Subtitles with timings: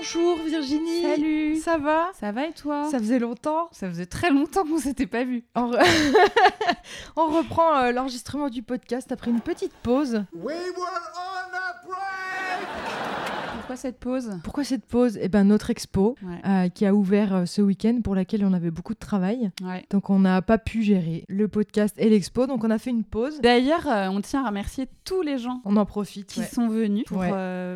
[0.00, 1.02] Bonjour Virginie.
[1.02, 1.56] Salut.
[1.56, 2.10] Ça va?
[2.20, 2.88] Ça va et toi?
[2.88, 3.68] Ça faisait longtemps.
[3.72, 5.42] Ça faisait très longtemps qu'on s'était pas vu.
[5.56, 5.84] On, re-
[7.16, 10.24] On reprend euh, l'enregistrement du podcast après une petite pause.
[10.32, 11.17] We were!
[13.68, 16.40] Pourquoi cette pause Pourquoi cette pause Eh ben notre expo Ouais.
[16.46, 19.50] euh, qui a ouvert euh, ce week-end pour laquelle on avait beaucoup de travail.
[19.62, 19.84] Ouais.
[19.90, 23.04] Donc on n'a pas pu gérer le podcast et l'expo, donc on a fait une
[23.04, 23.40] pause.
[23.42, 26.28] D'ailleurs, euh, on tient à remercier tous les gens On en profite.
[26.28, 26.46] qui ouais.
[26.46, 27.22] sont venus pour,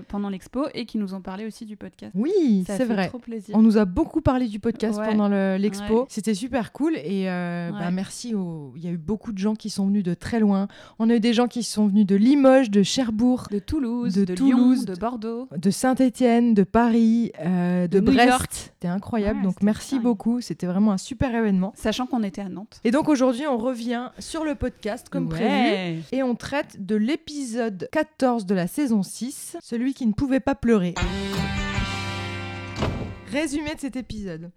[0.09, 2.13] pendant l'expo et qui nous ont parlé aussi du podcast.
[2.15, 3.09] Oui, c'est vrai.
[3.09, 3.55] trop plaisir.
[3.55, 6.07] On nous a beaucoup parlé du podcast pendant le- l'expo.
[6.09, 8.35] C'était super cool et bah, merci.
[8.77, 10.69] Il y a eu beaucoup de gens qui sont venus de très loin.
[10.99, 14.25] On a eu des gens qui sont venus de Limoges, de Cherbourg, De Toulouse, de
[14.25, 15.49] de, Toulouse, Lyon, de Bordeaux.
[15.57, 18.73] de Saint-Étienne, de Paris, euh, de, Brest.
[18.75, 19.39] C'était incroyable.
[19.39, 20.41] Ouais, donc merci beaucoup.
[20.41, 21.73] C'était vraiment un super événement.
[21.75, 22.79] Sachant qu'on était à Nantes.
[22.85, 26.05] Et donc aujourd'hui, on revient sur le podcast comme prévu.
[26.13, 30.55] Et on traite de l'épisode 14 de la saison 6, celui qui ne pouvait pas
[30.55, 30.95] pleurer.
[33.33, 34.53] Résumé de cet épisode.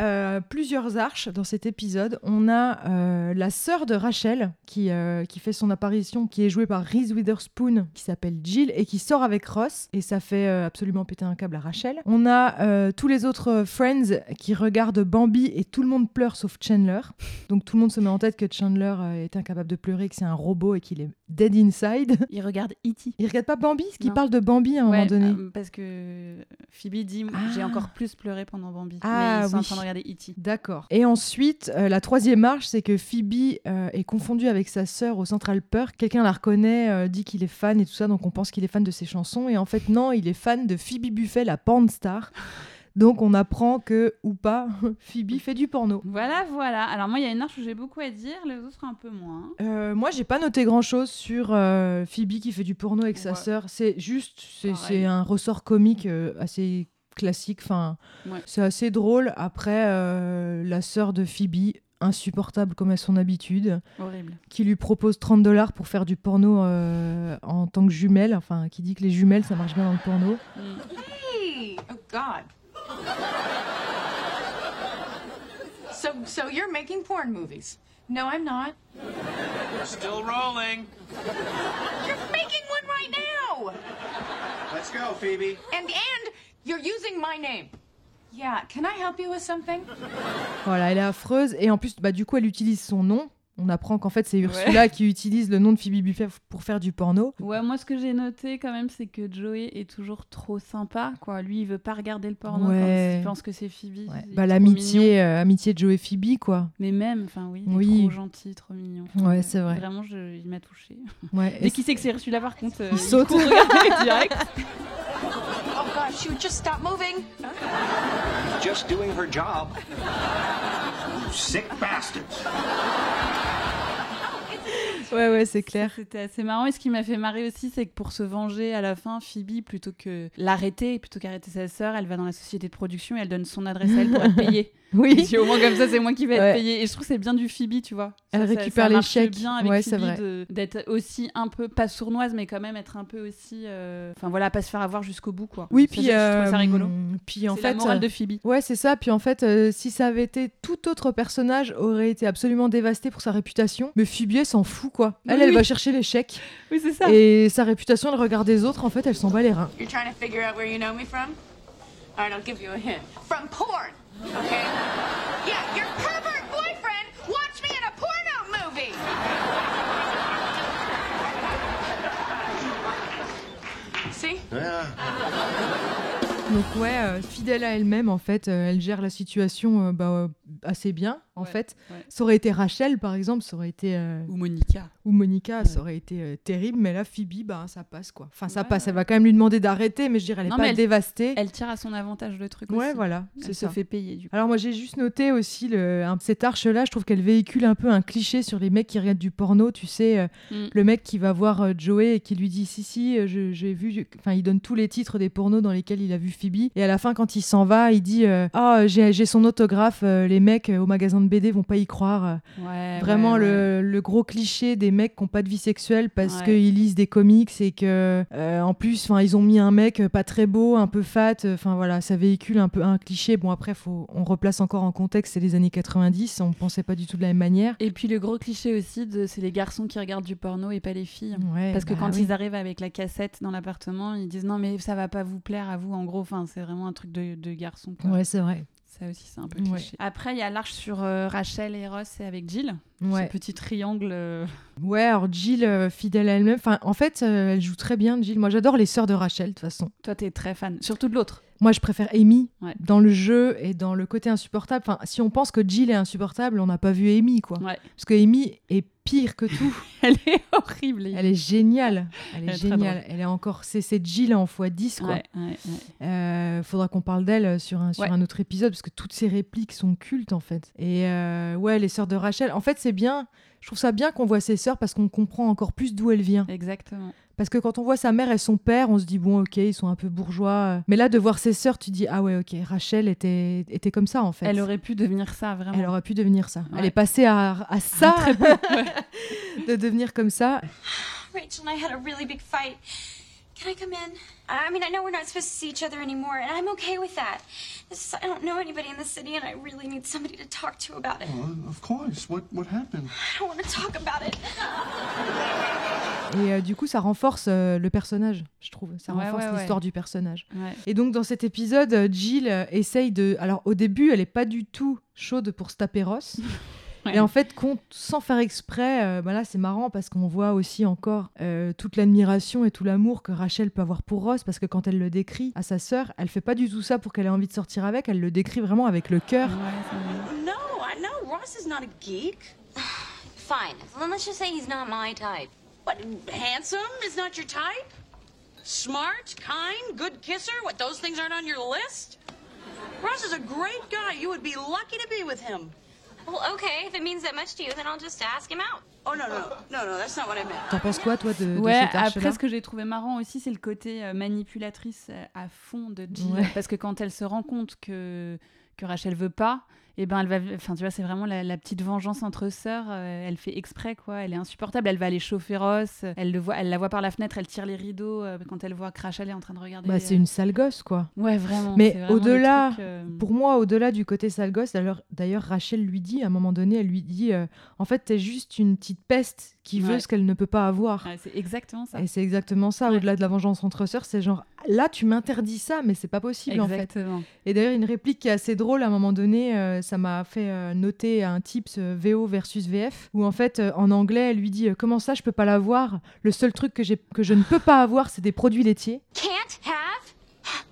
[0.00, 2.18] Euh, plusieurs arches dans cet épisode.
[2.22, 6.48] On a euh, la sœur de Rachel qui, euh, qui fait son apparition, qui est
[6.50, 9.88] jouée par Reese Witherspoon, qui s'appelle Jill et qui sort avec Ross.
[9.92, 11.96] Et ça fait absolument péter un câble à Rachel.
[12.06, 16.56] On a tous les autres Friends qui regardent Bambi et tout le monde pleure sauf
[16.62, 17.00] Chandler.
[17.50, 20.14] Donc tout le monde se met en tête que Chandler est incapable de pleurer, que
[20.14, 22.16] c'est un robot et qu'il est dead inside.
[22.30, 23.12] Il regarde E.T.
[23.18, 24.14] Il regarde pas Bambi, qu'il Non.
[24.14, 25.34] parle de Bambi à un moment donné.
[25.52, 26.36] parce que
[26.70, 27.38] Phoebe dit Ah.
[27.54, 28.98] j'ai encore plus pleuré pendant Bambi.
[29.02, 29.64] Ah, mais ils sont en oui.
[29.66, 30.34] train de regarder E.T.
[30.36, 30.86] D'accord.
[30.90, 35.18] Et ensuite, euh, la troisième marche, c'est que Phoebe euh, est confondue avec sa sœur
[35.18, 35.96] au Central Perk.
[35.96, 38.64] Quelqu'un la reconnaît, euh, dit qu'il est fan et tout ça, donc on pense qu'il
[38.64, 39.48] est fan de ses chansons.
[39.48, 42.32] Et en fait, non, il est fan de Phoebe Buffet, la porn star.
[42.94, 46.02] Donc on apprend que, ou pas, Phoebe fait du porno.
[46.04, 46.84] Voilà, voilà.
[46.84, 48.94] Alors moi, il y a une arche où j'ai beaucoup à dire, les autres un
[48.94, 49.50] peu moins.
[49.60, 53.18] Euh, moi, j'ai pas noté grand chose sur euh, Phoebe qui fait du porno avec
[53.18, 53.64] sa sœur.
[53.68, 54.42] C'est juste,
[54.76, 57.60] c'est un ressort comique euh, assez classique.
[57.62, 57.96] Enfin,
[58.26, 58.42] Ouais.
[58.46, 59.32] c'est assez drôle.
[59.36, 64.36] Après, euh, la sœur de Phoebe, insupportable comme à son habitude, Horrible.
[64.50, 68.34] qui lui propose 30 dollars pour faire du porno euh, en tant que jumelle.
[68.34, 70.36] Enfin, qui dit que les jumelles, ça marche bien dans le porno.
[70.56, 71.76] Hey!
[71.90, 72.44] Oh God.
[75.92, 77.78] So, so you're making porn movies?
[78.08, 78.74] No, I'm not.
[79.84, 80.86] Still rolling.
[82.06, 83.72] You're making one right now,
[84.74, 85.56] Let's go, Phoebe.
[85.72, 86.32] and and
[86.66, 87.66] you're using my name.
[88.34, 88.62] Yeah.
[88.68, 89.80] Can I help you with something?
[90.64, 91.54] Voilà, elle est affreuse.
[91.58, 93.28] Et en plus, bah, du coup, elle utilise son nom.
[93.58, 96.80] On apprend qu'en fait, c'est Ursula qui utilise le nom de Phoebe Buffet pour faire
[96.80, 97.34] du porno.
[97.38, 101.12] Ouais, moi ce que j'ai noté quand même, c'est que Joey est toujours trop sympa.
[101.20, 101.42] Quoi.
[101.42, 102.80] Lui, il veut pas regarder le porno Ouais.
[103.12, 104.08] quand il pense que c'est Phoebe.
[104.10, 104.24] Ouais.
[104.26, 106.70] Il Bah, l'amitié, euh, amitié de Joe et Phoebe, quoi.
[106.78, 107.98] Mais même, enfin oui, il est Oui.
[108.00, 109.04] trop gentil, trop mignon.
[109.16, 109.74] Ouais, Euh, c'est vrai.
[109.74, 110.96] Vraiment, je- il m'a touché.
[111.34, 111.54] Ouais.
[111.60, 113.28] Dès Et qu'il sait que c'est celui-là, par contre, euh, Il saute.
[113.28, 114.34] court regarder direct.
[116.12, 117.24] Oh gosh, you just stop moving.
[118.60, 119.68] Just doing her job.
[121.24, 122.24] You sick bastards.
[125.12, 125.90] Ouais, ouais, c'est clair.
[125.94, 126.66] C'était assez marrant.
[126.66, 129.20] Et ce qui m'a fait marrer aussi, c'est que pour se venger à la fin,
[129.20, 133.16] Phoebe, plutôt que l'arrêter, plutôt qu'arrêter sa sœur, elle va dans la société de production
[133.16, 134.72] et elle donne son adresse à elle pour être payée.
[134.92, 135.24] Et Oui.
[135.26, 136.48] puis, au moins comme ça, c'est moi qui vais Ouais.
[136.50, 136.82] être payée.
[136.82, 138.12] Et je trouve que c'est bien du Phoebe, tu vois.
[138.32, 139.30] Elle Ça- ça- récupère ça les marche chèques.
[139.30, 143.04] bien avec Ouais, Phoebe d'être aussi un peu, pas sournoise, mais quand même être un
[143.04, 143.62] peu aussi.
[143.66, 145.68] euh, Enfin voilà, pas se faire avoir jusqu'au bout, quoi.
[145.70, 146.86] Oui, Ça, puis, je trouvais ça euh, rigolo.
[147.26, 148.32] puis en C'est fait, la morale euh, de Phoebe.
[148.44, 148.96] ouais, c'est ça.
[148.96, 153.10] Puis en fait, euh, si ça avait été tout autre personnage, aurait été absolument dévasté
[153.10, 153.92] pour sa réputation.
[153.96, 155.20] Mais Phoebe, elle s'en fout, quoi.
[155.26, 155.54] Elle, Oui, elle oui.
[155.56, 156.40] va chercher les chèques.
[156.70, 157.10] Oui, c'est ça.
[157.10, 158.84] Et sa réputation, elle regarde des autres.
[158.84, 159.70] En fait, elle s'en bat les reins.
[159.78, 161.30] You're trying to figure out where you know me from?
[162.18, 163.00] All right, I'll give you a hint.
[163.26, 163.90] From porn,
[164.24, 164.64] okay?
[165.46, 168.94] Yeah, your pervert boyfriend watched me in a porno movie.
[174.12, 174.36] See?
[174.52, 174.86] Yeah.
[176.52, 180.28] Donc ouais, euh, fidèle à elle-même, en fait, euh, elle gère la situation euh, bah,
[180.62, 181.76] assez bien, en Ouais, fait.
[181.90, 181.96] ouais.
[182.08, 183.96] Ça aurait été Rachel, par exemple, ça aurait été...
[183.96, 184.88] euh, Ou Monica.
[185.04, 185.64] ou Monica, Ouais.
[185.64, 188.28] ça aurait été euh, terrible, mais là, Phoebe, bah, ça passe, quoi.
[188.32, 190.50] Enfin, ça passe, elle va quand même lui demander d'arrêter, mais je dirais, elle est
[190.50, 191.34] Non, pas elle- dévastée.
[191.36, 192.94] Elle tire à son avantage le truc Ouais, aussi.
[192.96, 193.68] voilà, Elle se ça.
[193.70, 194.36] fait payer, du coup.
[194.36, 197.90] Alors moi j'ai juste noté aussi le, cette arche-là, je trouve qu'elle véhicule un peu
[197.90, 200.66] un cliché sur les mecs qui regardent du porno, tu sais, euh, Mm.
[200.72, 204.06] le mec qui va voir Joey et qui lui dit si si, je- j'ai vu,
[204.18, 206.82] enfin il donne tous les titres des pornos dans lesquels il a vu Phoebe, et
[206.82, 210.40] à la fin quand il s'en va, il dit ah j'ai j'ai son autographe, les
[210.40, 212.38] mecs au magasin de BD vont pas y croire.
[212.58, 213.38] Ouais, Vraiment ouais.
[213.40, 216.94] Le, le gros cliché des mecs qui n'ont pas de vie sexuelle parce qu'ils lisent
[216.94, 220.76] des comics et que euh, en plus, ils ont mis un mec pas très beau,
[220.76, 221.34] un peu fat.
[221.44, 223.36] Enfin voilà, ça véhicule un peu un cliché.
[223.36, 226.94] Bon après, faut, on replace encore en contexte, c'est les années 90, on pensait pas
[226.94, 227.74] du tout de la même manière.
[227.80, 230.80] Et puis le gros cliché aussi, de, c'est les garçons qui regardent du porno et
[230.80, 231.36] pas les filles.
[231.54, 232.22] Ouais, Parce que bah quand oui.
[232.24, 235.40] ils arrivent avec la cassette dans l'appartement, ils disent non mais ça va pas vous
[235.40, 236.20] plaire à vous en gros.
[236.20, 237.94] Enfin c'est vraiment un truc de, de garçon.
[238.00, 238.10] quoi.
[238.10, 238.64] Ouais, c'est vrai.
[238.98, 239.78] Ça aussi c'est un peu Ouais.
[239.78, 239.96] cliché.
[239.98, 242.76] Après il y a l'arche sur euh, Rachel et Ross et avec Jill.
[243.00, 243.26] Ouais.
[243.26, 244.10] Ce petit triangle.
[244.12, 244.46] euh,
[244.82, 246.54] Ouais, alors Jill, euh, fidèle à elle-même.
[246.56, 248.38] Enfin, en fait, euh, elle joue très bien, Jill.
[248.38, 249.90] Moi, j'adore les sœurs de Rachel, de toute façon.
[250.02, 251.42] Toi t'es très fan, surtout de l'autre.
[251.60, 252.74] Moi, je préfère Amy Ouais.
[252.80, 254.84] dans le jeu et dans le côté insupportable.
[254.86, 257.58] Enfin, si on pense que Jill est insupportable, on n'a pas vu Amy, quoi.
[257.60, 257.78] Ouais.
[257.96, 259.76] Parce que Amy est pire que tout.
[260.02, 261.06] Elle est horrible.
[261.06, 262.08] Elle est géniale.
[262.34, 263.04] Elle est, Elle est très géniale.
[263.08, 263.64] Elle est encore.
[263.64, 265.08] C'est c'est Jill en x10, quoi.
[265.14, 266.06] Ouais, ouais, ouais.
[266.06, 269.28] Euh, faudra qu'on parle d'elle sur, un, sur un autre épisode parce que toutes ses
[269.28, 270.72] répliques sont cultes en fait.
[270.78, 272.52] Et euh, ouais, les sœurs de Rachel.
[272.52, 273.26] En fait, c'est bien.
[273.62, 276.20] Je trouve ça bien qu'on voit ses sœurs parce qu'on comprend encore plus d'où elle
[276.20, 276.44] vient.
[276.48, 277.12] Exactement.
[277.36, 279.56] Parce que quand on voit sa mère et son père, on se dit bon, ok,
[279.56, 280.82] ils sont un peu bourgeois.
[280.88, 284.06] Mais là, de voir ses sœurs, tu dis ah ouais, ok, Rachel était, était comme
[284.08, 284.46] ça en fait.
[284.46, 285.78] Elle aurait pu devenir ça vraiment.
[285.78, 286.64] Elle aurait pu devenir ça.
[286.76, 288.44] Elle est passée à, à ça, Très peu.
[288.44, 288.84] ouais.
[289.68, 290.60] de devenir comme ça.
[291.32, 292.76] Rachel and I had a really big fight.
[293.62, 294.12] Can I come in?
[294.48, 296.98] I mean, I know we're not supposed to see each other anymore, and I'm okay
[296.98, 297.38] with that.
[297.90, 300.46] It's just, I don't know anybody in the city, and I really need somebody to
[300.46, 301.28] talk to about it.
[301.32, 302.28] Well, of course.
[302.28, 303.08] What what happened?
[303.08, 304.36] I don't want to talk about it.
[306.38, 308.96] Et euh, du coup, ça renforce euh, le personnage, je trouve.
[308.98, 309.58] Ça Ouais, renforce ouais, ouais.
[309.58, 310.46] l'histoire du personnage.
[310.56, 310.72] Ouais.
[310.86, 313.36] Et donc, dans cet épisode, euh, Jill euh, essaye de.
[313.38, 316.36] Alors, au début, elle est pas du tout chaude pour se taper Ross.
[317.04, 317.16] Ouais.
[317.16, 317.54] Et en fait,
[317.90, 321.96] sans faire exprès, euh, bah là, c'est marrant parce qu'on voit aussi encore euh, toute
[321.96, 324.44] l'admiration et tout l'amour que Rachel peut avoir pour Ross.
[324.44, 326.98] Parce que quand elle le décrit à sa sœur, elle fait pas du tout ça
[326.98, 328.08] pour qu'elle ait envie de sortir avec.
[328.08, 329.48] Elle le décrit vraiment avec le cœur.
[329.48, 329.56] Ouais,
[329.90, 330.44] c'est vrai.
[330.44, 332.38] No, I know Ross is not a geek.
[333.36, 333.76] Fine.
[333.98, 335.50] Then let's just say he's not my type.
[335.84, 335.96] What,
[336.32, 337.92] handsome is not your type?
[338.62, 340.52] Smart, kind, good kisser?
[340.62, 342.18] What, those things aren't on your list?
[343.02, 344.12] Ross is a great guy.
[344.20, 345.72] You would be lucky to be with him.
[346.26, 346.86] Well, okay.
[346.86, 348.82] If it means that much to you, then I'll just ask him out.
[349.04, 349.40] Oh, no, no,
[349.70, 350.70] no, no, that's not what I meant.
[350.70, 353.18] T'en penses quoi, toi, de, de Ouais, cette arche-là après ce que j'ai trouvé marrant
[353.20, 356.32] aussi, c'est le côté euh, manipulatrice euh, à fond de Jill.
[356.32, 356.46] Ouais.
[356.54, 358.38] Parce que quand elle se rend compte que,
[358.76, 359.62] que Rachel veut pas,
[359.98, 360.38] et ben elle va.
[360.54, 362.86] Enfin, tu vois, c'est vraiment la, la petite vengeance entre sœurs.
[362.88, 364.18] euh, elle fait exprès, quoi.
[364.22, 364.88] Elle est insupportable.
[364.88, 366.04] Elle va aller chauffer Ross.
[366.16, 367.38] Elle, le voit, elle la voit par la fenêtre.
[367.38, 369.88] Elle tire les rideaux euh, quand elle voit que Rachel est en train de regarder.
[369.88, 371.10] Bah, c'est euh, une sale gosse, quoi.
[371.16, 371.74] Ouais, vraiment.
[371.76, 376.22] Mais au-delà, euh, Pour moi, au-delà du côté sale gosse, d'ailleurs, d'ailleurs, Rachel lui dit,
[376.22, 377.32] à un moment donné, elle lui dit
[377.78, 381.06] En fait, t'es juste une petite peste qui veut ce qu'elle ne peut pas avoir.
[381.06, 382.00] ouais, c'est exactement ça.
[382.00, 382.96] Et c'est exactement ça, Ouais.
[382.96, 386.20] au-delà de la vengeance entre sœurs, c'est genre là tu m'interdis ça, mais c'est pas
[386.20, 386.98] possible en fait.
[387.46, 390.48] Et d'ailleurs, une réplique qui est assez drôle à un moment donné, ça m'a fait
[390.48, 394.38] euh, noter un tips euh, VO versus VF, où en fait euh, en anglais elle
[394.38, 397.22] lui dit euh, Comment ça je peux pas l'avoir Le seul truc que, j'ai- que
[397.22, 399.00] je ne peux pas avoir, c'est des produits laitiers.
[399.14, 400.14] Can't have?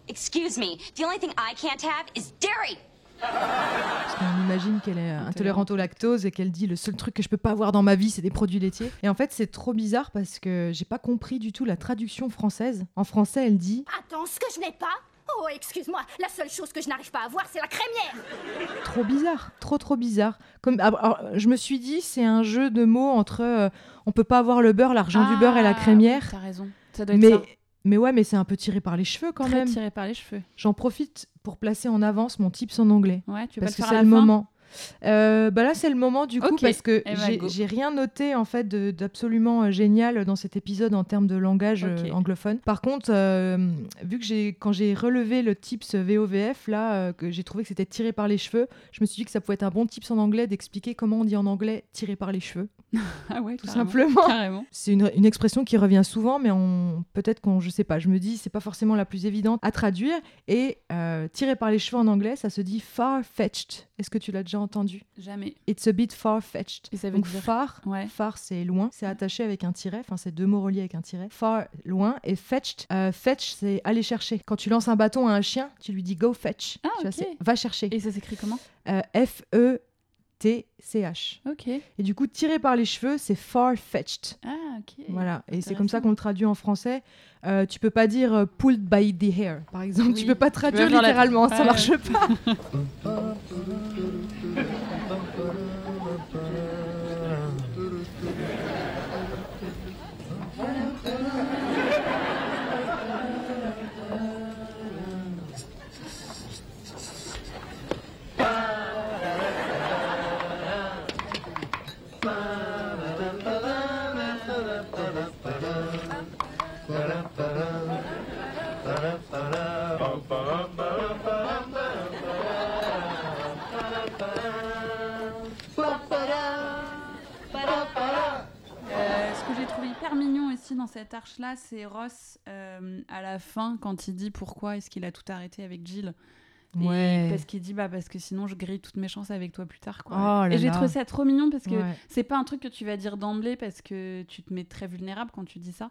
[0.08, 0.76] Excuse me.
[0.96, 2.78] The only thing I can't have is dairy.
[3.20, 7.22] Parce qu'on imagine qu'elle est intolérante au lactose et qu'elle dit le seul truc que
[7.22, 8.90] je peux pas avoir dans ma vie, c'est des produits laitiers.
[9.02, 12.30] Et en fait, c'est trop bizarre parce que j'ai pas compris du tout la traduction
[12.30, 12.86] française.
[12.96, 14.86] En français, elle dit Attends, ce que je n'ai pas
[15.38, 18.24] Oh, excuse-moi, la seule chose que je n'arrive pas à voir, c'est la crémière
[18.84, 20.38] trop bizarre, trop trop bizarre.
[20.62, 23.68] Comme, alors, alors, je me suis dit, c'est un jeu de mots entre euh,
[24.06, 26.22] on peut pas avoir le beurre, l'argent du beurre et la Ah, crémière.
[26.24, 26.68] oui, T'as raison.
[26.92, 27.42] Ça doit être mais, ça.
[27.84, 29.68] mais ouais, mais c'est un peu tiré par les cheveux quand Très même.
[29.68, 30.42] tiré par les cheveux.
[30.56, 33.22] J'en profite pour placer en avance mon tips en anglais.
[33.28, 34.46] Ouais, tu veux parce pas que le faire c'est à le la fin moment.
[35.04, 38.34] Euh, bah là, c'est le moment du coup parce que Eh ben, j'ai rien noté
[38.34, 42.58] en fait d'absolument euh, génial dans cet épisode en termes de langage euh, anglophone.
[42.58, 43.56] Par contre, euh,
[44.04, 47.68] vu que j'ai quand j'ai relevé le tips VOVF là, euh, que j'ai trouvé que
[47.68, 49.86] c'était tiré par les cheveux, je me suis dit que ça pouvait être un bon
[49.86, 52.68] tips en anglais d'expliquer comment on dit en anglais tiré par les cheveux.
[53.32, 53.84] Ah ouais, Tout carrément.
[53.86, 54.26] simplement.
[54.26, 54.66] Carrément.
[54.72, 58.08] C'est une, une expression qui revient souvent, mais on peut-être qu'on, je sais pas, je
[58.08, 60.16] me dis c'est pas forcément la plus évidente à traduire.
[60.48, 63.86] Et euh, tiré par les cheveux en anglais, ça se dit far-fetched.
[63.98, 65.02] Est-ce que tu l'as déjà entendu?
[65.18, 65.54] Jamais.
[65.66, 66.88] It's a bit far-fetched.
[66.92, 68.06] Et ça veut Donc dire far, Ouais.
[68.06, 71.02] far c'est loin, c'est attaché avec un tiret, enfin c'est deux mots reliés avec un
[71.02, 71.28] tiret.
[71.30, 74.40] Far, loin, et fetched, euh, fetch c'est aller chercher.
[74.44, 76.78] Quand tu lances un bâton à un chien, tu lui dis go fetch.
[76.82, 77.88] Ah, Tu vois, va chercher.
[77.94, 78.58] Et ça s'écrit comment?
[78.88, 79.00] Euh,
[80.42, 81.40] F-E-T-C-H.
[81.50, 81.68] Ok.
[81.68, 84.38] Et du coup, tiré par les cheveux, c'est far-fetched.
[84.44, 85.04] Ah, ok.
[85.08, 87.02] Voilà, et c'est comme ça qu'on le traduit en français.
[87.46, 90.14] Euh, tu peux pas dire euh, pulled by the hair, par exemple.
[90.14, 92.28] Tu Oui, peux pas tu peux traduire faire la- littéralement, ça Ouais, marche pas.
[129.80, 134.14] trouvé hyper mignon aussi dans cette arche-là, c'est Ross euh, à la fin quand il
[134.14, 136.14] dit pourquoi est-ce qu'il a tout arrêté avec Jill.
[136.80, 137.26] Et Ouais.
[137.30, 139.80] Parce qu'il dit bah parce que sinon je grille toutes mes chances avec toi plus
[139.80, 140.16] tard quoi.
[140.16, 141.96] Oh là et j'ai trouvé ça trop mignon parce que Ouais.
[142.08, 144.86] c'est pas un truc que tu vas dire d'emblée parce que tu te mets très
[144.86, 145.90] vulnérable quand tu dis ça.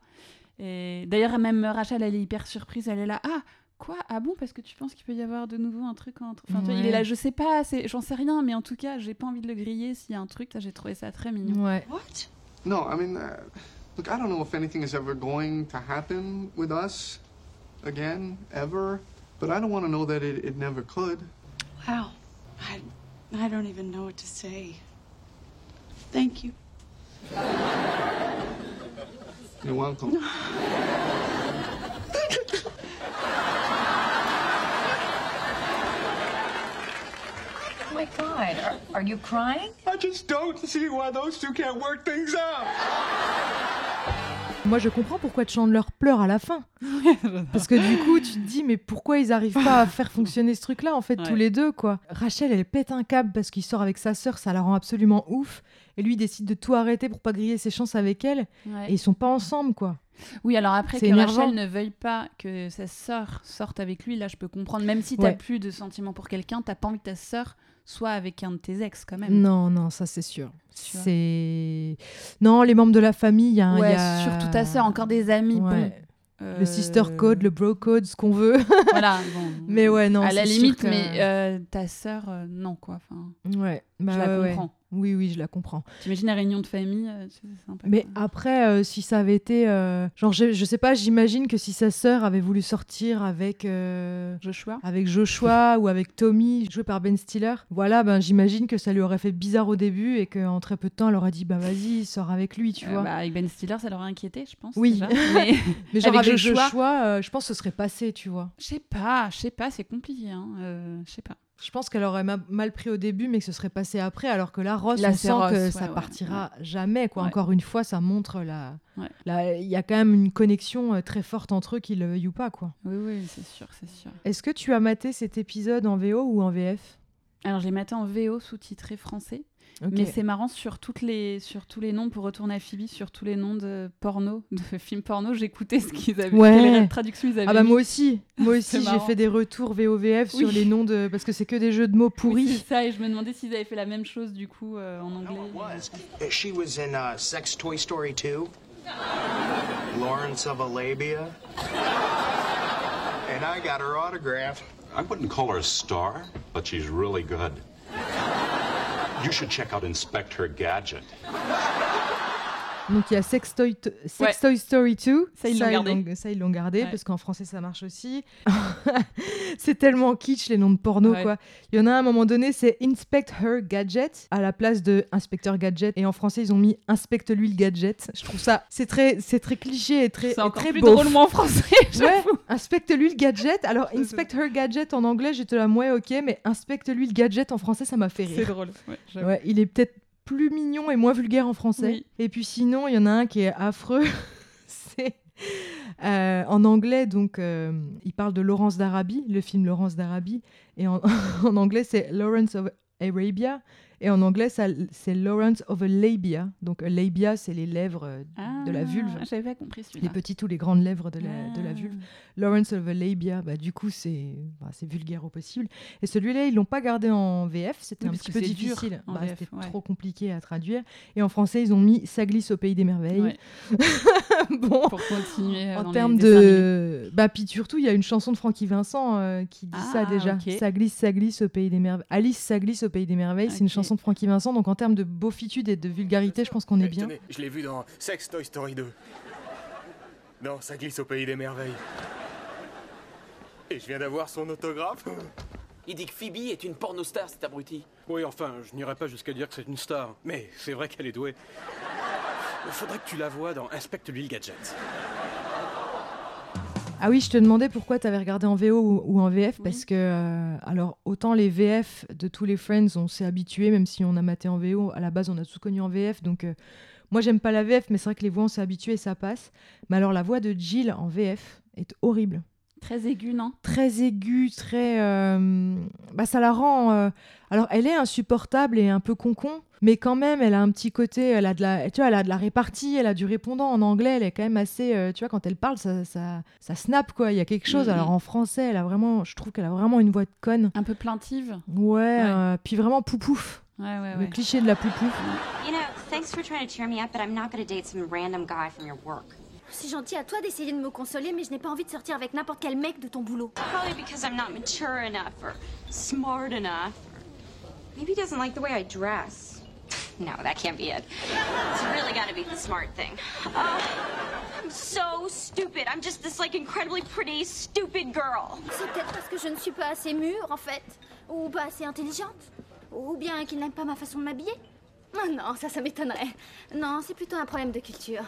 [0.59, 3.41] Et d'ailleurs même Rachel elle est hyper surprise, elle est là ah
[3.77, 3.97] quoi?
[4.07, 4.35] Ah bon?
[4.37, 6.85] Parce que tu penses qu'il peut y avoir de nouveau un truc entre enfin il
[6.85, 9.25] est là je sais pas c'est j'en sais rien mais en tout cas j'ai pas
[9.27, 11.65] envie de le griller s'il y a un truc ça j'ai trouvé ça très mignon.
[11.65, 11.85] Ouais.
[11.89, 12.29] What?
[12.65, 13.37] No, I mean, uh,
[13.99, 17.19] look, I don't know if anything is ever going to happen with us
[17.83, 19.01] again, ever,
[19.41, 21.19] but I don't want to know that it, it never could.
[21.85, 22.11] Wow.
[22.61, 22.79] I,
[23.33, 24.77] I don't even know what to say.
[26.13, 26.53] Thank you.
[29.65, 30.25] You're welcome.
[37.91, 39.71] Oh my god, are, are you crying?
[39.85, 43.78] I just don't see why those two can't work things out.
[44.69, 46.63] Moi, je comprends pourquoi Chandler pleure à la fin.
[47.51, 50.53] Parce que du coup, tu te dis, mais pourquoi ils arrivent pas à faire fonctionner
[50.53, 51.25] ce truc-là, en fait, Ouais.
[51.27, 51.99] tous les deux, quoi.
[52.09, 55.25] Rachel, elle pète un câble parce qu'il sort avec sa sœur, ça la rend absolument
[55.27, 55.63] ouf.
[55.97, 58.45] Et lui, il décide de tout arrêter pour pas griller ses chances avec elle.
[58.67, 58.89] Ouais.
[58.89, 59.97] Et ils sont pas ensemble, quoi.
[60.43, 61.33] Oui, alors après que énervant.
[61.41, 64.85] Rachel ne veuille pas que sa sœur sorte avec lui, là je peux comprendre.
[64.85, 65.35] Même si t'as Ouais.
[65.35, 67.55] plus de sentiments pour quelqu'un, t'as pas envie que ta sœur
[67.89, 69.33] soit avec un de tes ex quand même.
[69.33, 70.51] Non, non, ça c'est sûr.
[70.75, 71.97] C'est.
[72.39, 74.85] Non, les membres de la famille, il y a Ouais, y a- surtout ta sœur,
[74.85, 75.55] encore des amis.
[75.55, 75.61] Ouais.
[75.89, 75.91] Bon,
[76.41, 78.57] euh, Le sister code, le bro code, ce qu'on veut.
[78.91, 79.41] Voilà, bon.
[79.67, 80.21] Mais ouais, non.
[80.21, 82.95] à la limite, que- mais euh, ta sœur, euh, non quoi.
[83.09, 84.73] Enfin, Ouais, bah je la comprends.
[84.91, 85.83] Oui, oui, je la comprends.
[86.01, 87.27] T'imagines la réunion de famille, euh,
[87.65, 87.85] sympa.
[87.87, 88.23] Mais quoi.
[88.23, 89.69] après, euh, si ça avait été.
[89.69, 93.67] euh, Genre, je, je sais pas, j'imagine que si sa sœur avait voulu sortir avec.
[94.41, 98.93] Joshua Avec Joshua ou avec Tommy, joué par Ben Stiller, voilà, ben j'imagine que ça
[98.93, 101.45] lui aurait fait bizarre au début et qu'en très peu de temps, elle aurait dit
[101.45, 103.03] bah vas-y, sors avec lui, tu vois.
[103.03, 104.75] bah, Avec Ben Stiller, ça l'aurait inquiété, je pense.
[104.75, 104.93] Oui.
[104.93, 105.07] déjà.
[105.35, 105.53] Mais
[105.93, 108.49] Mais genre avec avec, Joshua- Joshua, je pense que ce serait passé, tu vois.
[108.59, 110.31] je sais pas, je sais pas, c'est compliqué.
[110.31, 110.47] Hein.
[111.05, 111.35] je sais pas.
[111.61, 114.27] Je pense qu'elle aurait ma- mal pris au début, mais que ce serait passé après,
[114.29, 117.23] alors que là, Ross, Là, on sent Ross, que ouais, ça ouais, partira jamais, quoi.
[117.23, 118.77] Encore une fois, ça montre la-
[119.57, 122.27] Il y a quand même une connexion euh, très forte entre eux, qu'ils le veuillent
[122.27, 122.73] ou pas, quoi.
[122.85, 124.11] Oui, oui, c'est sûr, c'est sûr.
[124.25, 126.97] Est-ce que tu as maté cet épisode en VO ou en VF
[127.43, 129.43] Alors j'ai maté en VO sous-titré français,
[129.81, 133.11] Mais c'est marrant sur toutes les sur tous les noms pour retourner à Phoebe, sur
[133.11, 136.51] tous les noms de porno, de films porno, j'écoutais ce qu'ils avaient, Ouais.
[136.61, 137.47] quelle traduction ils avaient.
[137.49, 137.69] Ah bah mis.
[137.69, 141.31] moi aussi, moi aussi j'ai fait des retours VOVF sur les noms de parce que
[141.31, 142.47] c'est que des jeux de mots Oui, pourris.
[142.47, 144.99] c'est ça, et je me demandais s'ils avaient fait la même chose du coup euh,
[145.01, 145.35] en anglais.
[145.53, 145.89] was.
[146.29, 148.45] She was in uh, Sex Toy Story 2.
[149.99, 151.27] Lawrence of Arabia.
[153.29, 154.61] And I got her autograph.
[154.95, 157.51] I wouldn't call her a star, but she's really good.
[159.23, 161.03] You should check out Inspector Gadget.
[162.91, 164.33] Donc il y a Sex Toy, Sex Ouais.
[164.41, 165.31] Toy Story 2.
[165.35, 166.15] Ça, ils l'ont gardé.
[166.15, 166.89] ça, ils l'ont gardé Ouais.
[166.89, 168.23] parce qu'en français ça marche aussi.
[169.57, 171.23] c'est tellement kitsch les noms de porno Ouais.
[171.23, 171.37] quoi.
[171.71, 174.53] Il y en a un, à un moment donné, c'est Inspect Her Gadget à la
[174.53, 178.09] place de Inspecteur Gadget et en français ils ont mis Inspecte-lui le gadget.
[178.15, 180.93] Je trouve ça c'est très c'est très cliché et très C'est encore très plus beauf.
[180.95, 181.63] drôlement en français,
[181.99, 183.63] Ouais, inspecte-lui le gadget.
[183.65, 187.57] Alors, inspect her gadget en anglais, j'étais là, ouais, ok, mais inspecte-lui le gadget en
[187.57, 188.47] français, ça m'a fait C'est rire.
[188.53, 188.69] drôle.
[188.87, 189.27] Ouais, j'avoue.
[189.27, 189.93] Ouais, il est peut-être
[190.29, 191.87] plus mignon et moins vulgaire en français.
[191.87, 192.05] Oui.
[192.19, 194.05] Et puis sinon, il y en a un qui est affreux.
[194.67, 195.15] C'est
[196.03, 197.71] euh, en anglais, donc euh,
[198.03, 200.43] il parle de Laurence d'Arabie, le film Laurence d'Arabie,
[200.77, 201.01] et en,
[201.43, 202.67] en anglais c'est Lawrence of
[202.99, 203.61] Arabia,
[204.01, 206.49] et en anglais c'est Lawrence of a labia.
[206.61, 208.23] Donc a labia, c'est les lèvres euh,
[208.65, 210.03] de la Ah, vulve, J'avais pas compris celui-là.
[210.03, 211.73] les petites ou les grandes lèvres de la, de la Ah.
[211.73, 211.95] vulve.
[212.37, 215.67] Lawrence of a labia, bah, du coup c'est bah, c'est vulgaire au possible.
[216.01, 219.03] Et celui-là, ils l'ont pas gardé en VF, c'était Oui, un petit peu difficile.
[219.07, 219.61] Bah, c'était ouais.
[219.63, 220.81] trop compliqué à traduire.
[221.15, 223.21] Et en français, ils ont mis Ça glisse au pays des merveilles.
[223.21, 223.37] Ouais,
[224.61, 225.75] bon, pour continuer.
[225.75, 227.09] en termes de.
[227.13, 230.03] Bah, puis surtout, il y a une chanson de Francky Vincent euh, qui dit ça
[230.07, 230.35] Ah, déjà.
[230.35, 230.53] ok.
[230.59, 232.05] Ça glisse, ça glisse au pays des merveilles.
[232.09, 233.49] Alice, ça glisse au pays des merveilles.
[233.51, 233.71] C'est une Ok.
[233.89, 234.53] Chanson de Francky Vincent.
[234.53, 237.03] Donc en termes de beaufitude et de vulgarité, je pense qu'on est Eh, bien.
[237.07, 238.85] tenez, je l'ai vu dans Sex Toy Story 2.
[240.43, 241.73] Non, ça glisse au pays des merveilles.
[243.71, 245.03] Et je viens d'avoir son autographe.
[245.87, 247.83] Il dit que Phoebe est une pornostar, cet abruti.
[248.07, 250.15] Oui, enfin, je n'irai pas jusqu'à dire que c'est une star.
[250.23, 251.33] Mais c'est vrai qu'elle est douée.
[252.71, 254.75] Faudrait que tu la vois dans Inspecte-lui le gadget.
[257.01, 259.61] Ah oui, je te demandais pourquoi tu avais regardé en VO ou, ou en VF,
[259.63, 263.85] parce que, euh, alors, autant les VF de tous les Friends, on s'est habitué, même
[263.85, 266.21] si on a maté en VO, à la base, on a tous connu en VF,
[266.21, 266.53] donc euh,
[267.11, 268.97] moi, j'aime pas la VF, mais c'est vrai que les voix, on s'est habitué et
[268.97, 269.51] ça passe.
[269.89, 272.43] Mais alors, la voix de Jill en VF est horrible.
[272.81, 273.51] Très aigu, non?
[273.61, 274.99] Très aiguë, très.
[275.01, 275.75] euh,
[276.13, 276.91] Bah, ça la rend.
[276.91, 277.09] euh,
[277.51, 279.49] Alors, elle est insupportable et un peu concon,
[279.81, 281.29] mais quand même, elle a un petit côté.
[281.29, 283.69] Elle a de la, tu vois, elle a de la répartie, elle a du répondant
[283.69, 284.17] en anglais.
[284.17, 284.95] Elle est quand même assez.
[284.95, 287.31] euh, Tu vois, quand elle parle, ça, ça, ça snap quoi.
[287.31, 287.87] Il y a quelque chose.
[287.87, 287.93] Mhm.
[287.93, 289.23] Alors en français, elle a vraiment.
[289.23, 290.71] Je trouve qu'elle a vraiment une voix de conne.
[290.75, 291.57] Un peu plaintive.
[291.75, 292.21] Ouais.
[292.25, 293.63] euh, puis vraiment poupouf.
[293.79, 294.29] Ouais, ouais, Le ouais.
[294.29, 295.21] cliché de la poupouf.
[295.65, 295.79] You know,
[296.11, 298.69] thanks for trying to cheer me up, but I'm not gonna date some random guy
[298.75, 299.23] from your work.
[299.71, 302.15] C'est gentil à toi d'essayer de me consoler, mais je n'ai pas envie de sortir
[302.15, 303.51] avec n'importe quel mec de ton boulot.
[303.55, 305.53] Probably because I'm not mature enough or
[305.89, 306.93] smart enough.
[307.63, 309.61] Or maybe he doesn't like the way I dress.
[310.19, 311.05] No, that can't be it.
[311.31, 313.11] It's really gotta be the smart thing.
[313.55, 313.79] Oh,
[314.61, 315.87] I'm so stupid.
[315.87, 318.59] I'm just this like incredibly pretty, stupid girl.
[318.69, 320.83] C'est peut-être parce que je ne suis pas assez mûre, en fait.
[321.29, 322.51] Ou pas assez intelligente.
[322.91, 324.51] Ou bien qu'il n'aime pas ma façon de m'habiller.
[325.15, 326.35] Oh non, ça, ça m'étonnerait.
[326.75, 328.23] Non, c'est plutôt un problème de culture.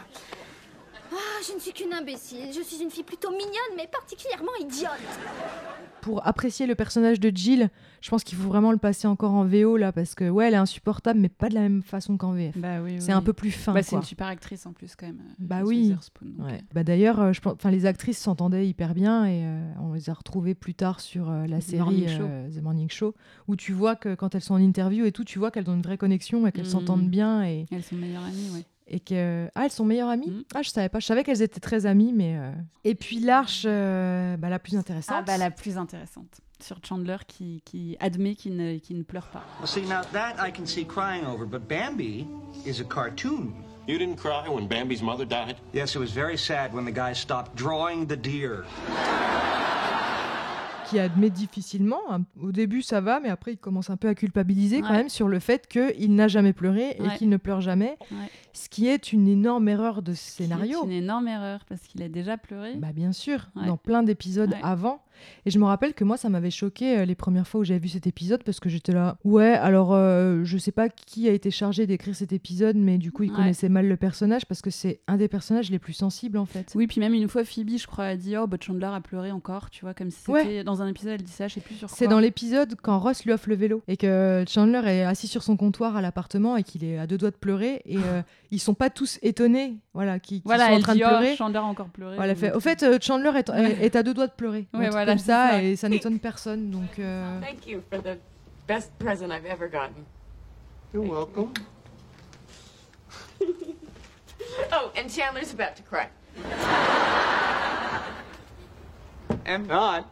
[1.12, 2.46] Ah, je ne suis qu'une imbécile.
[2.56, 4.90] Je suis une fille plutôt mignonne, mais particulièrement idiote.
[6.00, 9.44] Pour apprécier le personnage de Jill, je pense qu'il faut vraiment le passer encore en
[9.44, 12.32] VO là, parce que ouais, elle est insupportable, mais pas de la même façon qu'en
[12.32, 12.58] VF.
[12.58, 13.12] Bah oui, C'est oui.
[13.12, 13.72] un peu plus fin.
[13.72, 15.20] Bah, c'est une super actrice en plus, quand même.
[15.20, 15.94] euh, Bah oui.
[16.40, 16.54] Ouais.
[16.54, 19.92] euh, Bah d'ailleurs, euh, je pense, enfin les actrices s'entendaient hyper bien et euh, on
[19.92, 23.14] les a retrouvées plus tard sur euh, la The série Morning euh, The Morning Show,
[23.46, 25.74] où tu vois que quand elles sont en interview et tout, tu vois qu'elles ont
[25.74, 26.70] une vraie connexion et qu'elles Mhm.
[26.70, 28.64] s'entendent bien et Elles sont meilleures amies, ouais.
[28.86, 30.30] Et que ah elles sont meilleures amies.
[30.30, 30.44] Mhm.
[30.54, 32.52] Ah je savais pas, je savais qu'elles étaient très amies, mais euh,
[32.84, 35.16] et puis l'arche, euh, bah, la plus intéressante.
[35.18, 36.40] Ah bah la plus intéressante.
[36.60, 39.42] Sur Chandler qui, qui admet qu'il ne, qu'il ne pleure pas.
[39.58, 42.26] Well, see, now that I can see crying over, but Bambi
[42.64, 43.52] is a cartoon.
[43.88, 45.56] You didn't cry when Bambi's mother died?
[45.72, 48.64] Yes, it was very sad when the guy stopped drawing the deer.
[50.92, 52.00] Qui admet difficilement.
[52.40, 55.26] Au début, ça va, mais après, il commence un peu à culpabiliser quand même sur
[55.26, 58.28] le fait qu'il n'a jamais pleuré et qu'il ne pleure jamais, Ouais.
[58.52, 60.80] ce qui est une énorme erreur de scénario.
[60.82, 62.74] C'est une énorme erreur parce qu'il a déjà pleuré.
[62.76, 65.00] Bah bien sûr, dans plein d'épisodes avant.
[65.46, 67.80] Et je me rappelle que moi, ça m'avait choqué euh, les premières fois où j'avais
[67.80, 71.32] vu cet épisode parce que j'étais là, ouais, alors euh, je sais pas qui a
[71.32, 73.36] été chargé d'écrire cet épisode, mais du coup, il Ouais.
[73.36, 76.72] connaissait mal le personnage parce que c'est un des personnages les plus sensibles en fait.
[76.74, 79.70] Oui, puis même une fois, Phoebe, je crois, a dit Oh, Chandler a pleuré encore,
[79.70, 80.64] tu vois, comme si c'était Ouais.
[80.64, 81.96] dans un épisode, elle dit ça, je sais plus sur quoi.
[81.96, 85.42] C'est dans l'épisode quand Ross lui offre le vélo et que Chandler est assis sur
[85.42, 88.60] son comptoir à l'appartement et qu'il est à deux doigts de pleurer et euh, ils
[88.60, 91.36] sont pas tous étonnés, voilà, qui, qui Voilà, sont en train dit de Oh, pleurer.
[91.36, 92.16] Chandler a encore pleuré.
[92.16, 94.66] Voilà, elle fait, au fait, euh, Chandler est, est- est à deux doigts de pleurer.
[94.72, 95.62] Ouais, voilà, comme c'est ça, ça.
[95.62, 96.70] et ça n'étonne personne.
[96.70, 98.18] Donc, euh, Thank you for the
[98.66, 100.04] best present I've ever gotten.
[100.94, 101.52] You're welcome.
[104.70, 106.08] Oh, and Chandler's about to cry.
[109.46, 110.04] And not.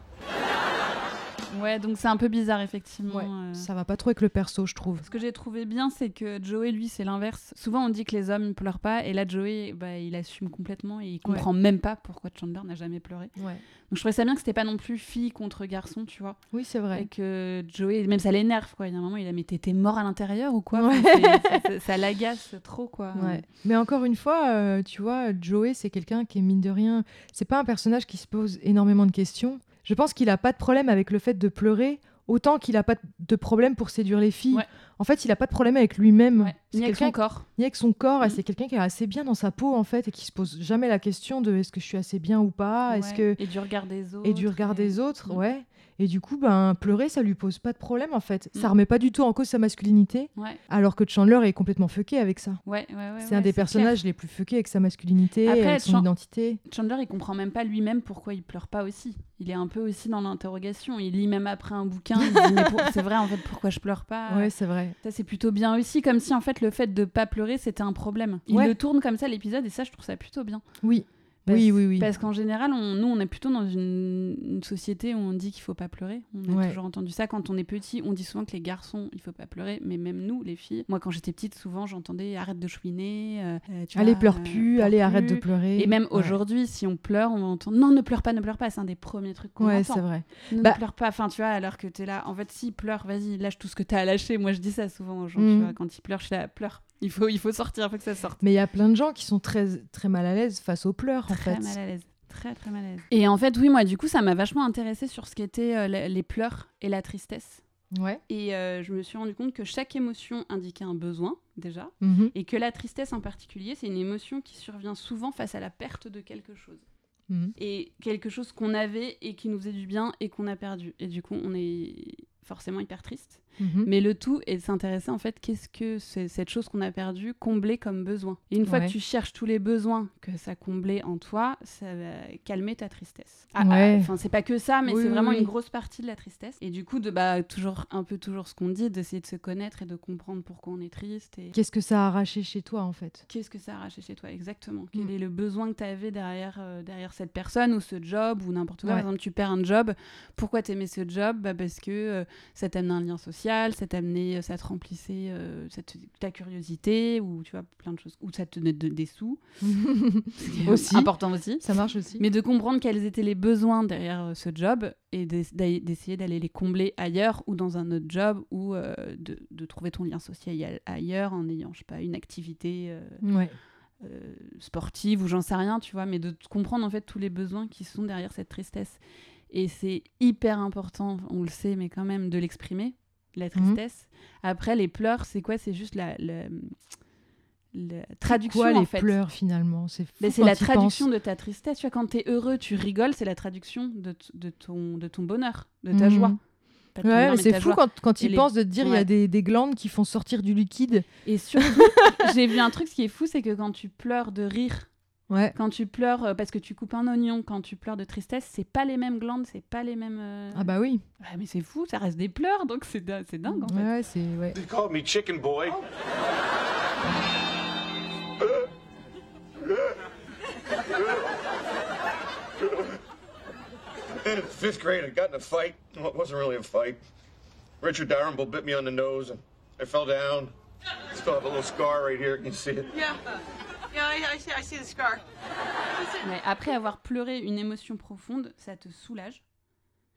[1.59, 3.15] Ouais, donc c'est un peu bizarre, effectivement.
[3.15, 3.53] ouais, euh.
[3.53, 5.01] ça va pas trop avec le perso, je trouve.
[5.03, 7.53] Ce que j'ai trouvé bien, c'est que Joey, lui, c'est l'inverse.
[7.55, 10.49] Souvent, on dit que les hommes ne pleurent pas, et là, Joey, bah, il assume
[10.49, 13.29] complètement et il comprend même pas pourquoi Chandler n'a jamais pleuré.
[13.37, 13.53] Ouais.
[13.91, 16.37] Donc, je trouvais ça bien que c'était pas non plus fille contre garçon, tu vois.
[16.53, 17.03] Oui, c'est vrai.
[17.03, 18.87] Et que Joey, même ça l'énerve, quoi.
[18.87, 20.87] Il y a un moment, il a mais t'étais mort à l'intérieur ou quoi?
[20.87, 21.79] Ouais.
[21.79, 23.13] Ça l'agace trop, quoi.
[23.21, 23.41] Ouais.
[23.65, 27.03] Mais encore une fois, euh, tu vois, Joey, c'est quelqu'un qui est mine de rien.
[27.33, 29.59] C'est pas un personnage qui se pose énormément de questions.
[29.83, 32.83] Je pense qu'il a pas de problème avec le fait de pleurer, autant qu'il a
[32.83, 34.55] pas de problème pour séduire les filles.
[34.55, 34.65] Ouais.
[34.99, 36.41] En fait, il a pas de problème avec lui-même.
[36.43, 36.55] Ouais.
[36.73, 37.45] Ni avec son corps.
[37.57, 38.29] ni avec son corps, et Mm.
[38.29, 40.59] c'est quelqu'un qui est assez bien dans sa peau en fait et qui se pose
[40.61, 43.47] jamais la question de est-ce que je suis assez bien ou pas, est-ce que Et
[43.47, 44.29] du regard des autres.
[44.29, 45.37] et du regard des autres, Mm.
[45.37, 45.61] ouais.
[46.01, 48.49] Et du coup, ben pleurer, ça lui pose pas de problème en fait.
[48.55, 48.71] Ça Mm.
[48.71, 52.17] remet pas du tout en cause sa masculinité, Ouais, alors que Chandler est complètement fucké
[52.17, 52.53] avec ça.
[52.65, 52.95] ouais, ouais.
[52.95, 53.65] ouais, c'est un des clair.
[53.65, 56.57] personnages les plus fuckés avec sa masculinité, Après, avec son Chan- identité.
[56.73, 59.15] Chandler, il comprend même pas lui-même pourquoi il pleure pas aussi.
[59.39, 60.97] Il est un peu aussi dans l'interrogation.
[60.99, 62.19] Il lit même après un bouquin.
[62.19, 64.29] il dit, Mais pour- c'est vrai, en fait, pourquoi je pleure pas?
[64.35, 64.95] Ouais, c'est vrai.
[65.03, 67.83] Ça, c'est plutôt bien aussi, comme si en fait le fait de pas pleurer c'était
[67.83, 68.39] un problème.
[68.47, 70.61] Il le tourne comme ça l'épisode et ça, je trouve ça plutôt bien.
[70.81, 71.05] Oui.
[71.45, 71.99] Parce- oui, oui, oui.
[71.99, 75.51] Parce qu'en général, on- nous, on est plutôt dans une, une société où on dit
[75.51, 76.21] qu'il faut pas pleurer.
[76.35, 76.67] On a Ouais.
[76.69, 78.01] toujours entendu ça quand on est petit.
[78.05, 80.85] On dit souvent que les garçons, il faut pas pleurer, mais même nous, les filles.
[80.87, 83.39] Moi, quand j'étais petite, souvent j'entendais arrête de chouiner.
[83.43, 85.79] euh, euh, tu Allez, vois, pleure euh, plus, pleure allez, arrête de pleurer.
[85.79, 86.19] Et même Ouais.
[86.19, 88.69] aujourd'hui, si on pleure, on va entendre non, ne pleure pas, ne pleure pas.
[88.69, 89.95] C'est un des premiers trucs qu'on Ouais, entend.
[89.95, 90.23] c'est vrai.
[90.51, 91.07] Ne Bah- pleure pas.
[91.07, 92.23] Enfin, tu vois, alors que t'es là.
[92.27, 94.37] En fait, si pleure, vas-y, lâche tout ce que t'as à lâcher.
[94.37, 95.39] Moi, je dis ça souvent aux gens.
[95.39, 95.57] Mhm.
[95.57, 96.83] Tu vois, quand ils pleurent, je suis là, pleure.
[97.01, 98.41] Il faut, il faut sortir, il faut que ça sorte.
[98.43, 100.85] Mais il y a plein de gens qui sont très, très mal à l'aise face
[100.85, 101.59] aux pleurs, en Très fait.
[101.59, 102.01] mal à l'aise.
[102.29, 102.99] Très, très mal à l'aise.
[103.11, 105.87] Et en fait, oui, moi, du coup, ça m'a vachement intéressée sur ce qu'étaient euh,
[106.07, 107.61] les pleurs et la tristesse.
[107.99, 108.21] Ouais.
[108.29, 111.89] Et euh, je me suis rendu compte que chaque émotion indiquait un besoin, déjà.
[111.99, 112.31] Mhm.
[112.35, 115.69] Et que la tristesse en particulier, c'est une émotion qui survient souvent face à la
[115.69, 116.79] perte de quelque chose.
[117.29, 117.51] Mhm.
[117.57, 120.93] Et quelque chose qu'on avait et qui nous faisait du bien et qu'on a perdu.
[120.99, 121.95] Et du coup, on est
[122.43, 123.39] forcément hyper triste.
[123.59, 123.83] Mhm.
[123.85, 126.89] Mais le tout est de s'intéresser en fait, qu'est-ce que c'est cette chose qu'on a
[126.91, 128.37] perdue combler comme besoin.
[128.49, 128.87] Et une fois Ouais.
[128.87, 132.13] que tu cherches tous les besoins que ça comblait en toi, ça va
[132.45, 133.47] calmer ta tristesse.
[133.53, 133.93] Ah, Ouais.
[133.95, 135.39] ah, Enfin, c'est pas que ça, mais Oui, c'est oui, vraiment oui.
[135.39, 136.57] une grosse partie de la tristesse.
[136.61, 139.35] Et du coup, de bah toujours un peu toujours ce qu'on dit, d'essayer de se
[139.35, 142.61] connaître et de comprendre pourquoi on est triste et Qu'est-ce que ça a arraché chez
[142.61, 143.25] toi en fait?
[143.27, 144.85] Qu'est-ce que ça a arraché chez toi exactement?
[144.93, 145.09] Quel Mm.
[145.09, 148.53] est le besoin que tu avais derrière, euh, derrière cette personne ou ce job ou
[148.53, 148.91] n'importe quoi?
[148.91, 148.95] Ouais.
[148.95, 149.93] Par exemple, tu perds un job.
[150.37, 151.37] Pourquoi t'aimais ce job?
[151.41, 152.23] Bah Parce que euh,
[152.53, 157.19] ça t'amenait un lien social, ça t'amenait, ça te remplissait euh, ça te- ta curiosité
[157.19, 158.17] ou tu vois plein de choses.
[158.21, 159.39] Ou ça te donnait de- des sous.
[159.61, 160.95] Ce qui est Aussi.
[160.95, 161.57] Important aussi.
[161.61, 162.17] Ça marche aussi.
[162.19, 166.49] Mais de comprendre quels étaient les besoins derrière euh, ce job et d'essayer d'aller les
[166.49, 170.79] combler ailleurs ou dans un autre job ou euh, de, de trouver ton lien social
[170.85, 173.49] ailleurs en ayant, je sais pas, une activité euh, Ouais.
[174.05, 177.29] euh, sportive ou j'en sais rien, tu vois, mais de comprendre en fait tous les
[177.29, 178.99] besoins qui sont derrière cette tristesse.
[179.51, 182.93] Et c'est hyper important, on le sait, mais quand même, de l'exprimer,
[183.35, 184.07] la tristesse.
[184.43, 185.57] Après, les pleurs, c'est quoi?
[185.57, 186.43] C'est juste la, la,
[187.73, 188.99] la traduction, Quoi en les fait?
[188.99, 189.87] pleurs finalement?
[189.87, 191.13] C'est quand la traduction penses.
[191.13, 191.77] de ta tristesse.
[191.79, 195.23] Tu vois, quand t'es heureux, tu rigoles, c'est la traduction de, de, ton, de ton
[195.23, 196.15] bonheur, de ta Mhm.
[196.15, 196.37] joie.
[197.05, 197.75] Ouais, c'est fou joie.
[197.75, 199.87] quand, quand il les- pense de te dire il y a des, des glandes qui
[199.87, 201.03] font sortir du liquide.
[201.25, 201.61] Et surtout,
[202.35, 204.89] j'ai vu un truc, ce qui est fou, c'est que quand tu pleures de rire,
[205.31, 205.53] Ouais.
[205.57, 208.47] quand tu pleures euh, parce que tu coupes un oignon, quand tu pleures de tristesse,
[208.51, 210.19] c'est pas les mêmes glandes, c'est pas les mêmes.
[210.21, 210.99] euh, Ah bah oui.
[211.21, 213.75] Ouais, mais c'est fou, ça reste des pleurs, donc c'est din- c'est dingue en fait.
[213.75, 214.51] Ouais, ouais, c'est ouais.
[214.53, 215.71] They called me Chicken Boy.
[224.25, 225.73] In fifth grade, I got in a fight.
[225.97, 226.95] Well, it wasn't really a fight.
[227.81, 229.39] Richard Darrenbow bit me on the nose, and
[229.79, 230.49] I fell down.
[231.15, 232.37] Still have a little scar right here.
[232.37, 232.85] Can you see it?
[232.95, 233.15] Yeah.
[233.93, 235.17] Yeah, I, I, see, I see the scar.
[236.27, 239.43] Mais après avoir pleuré une émotion profonde, ça te soulage.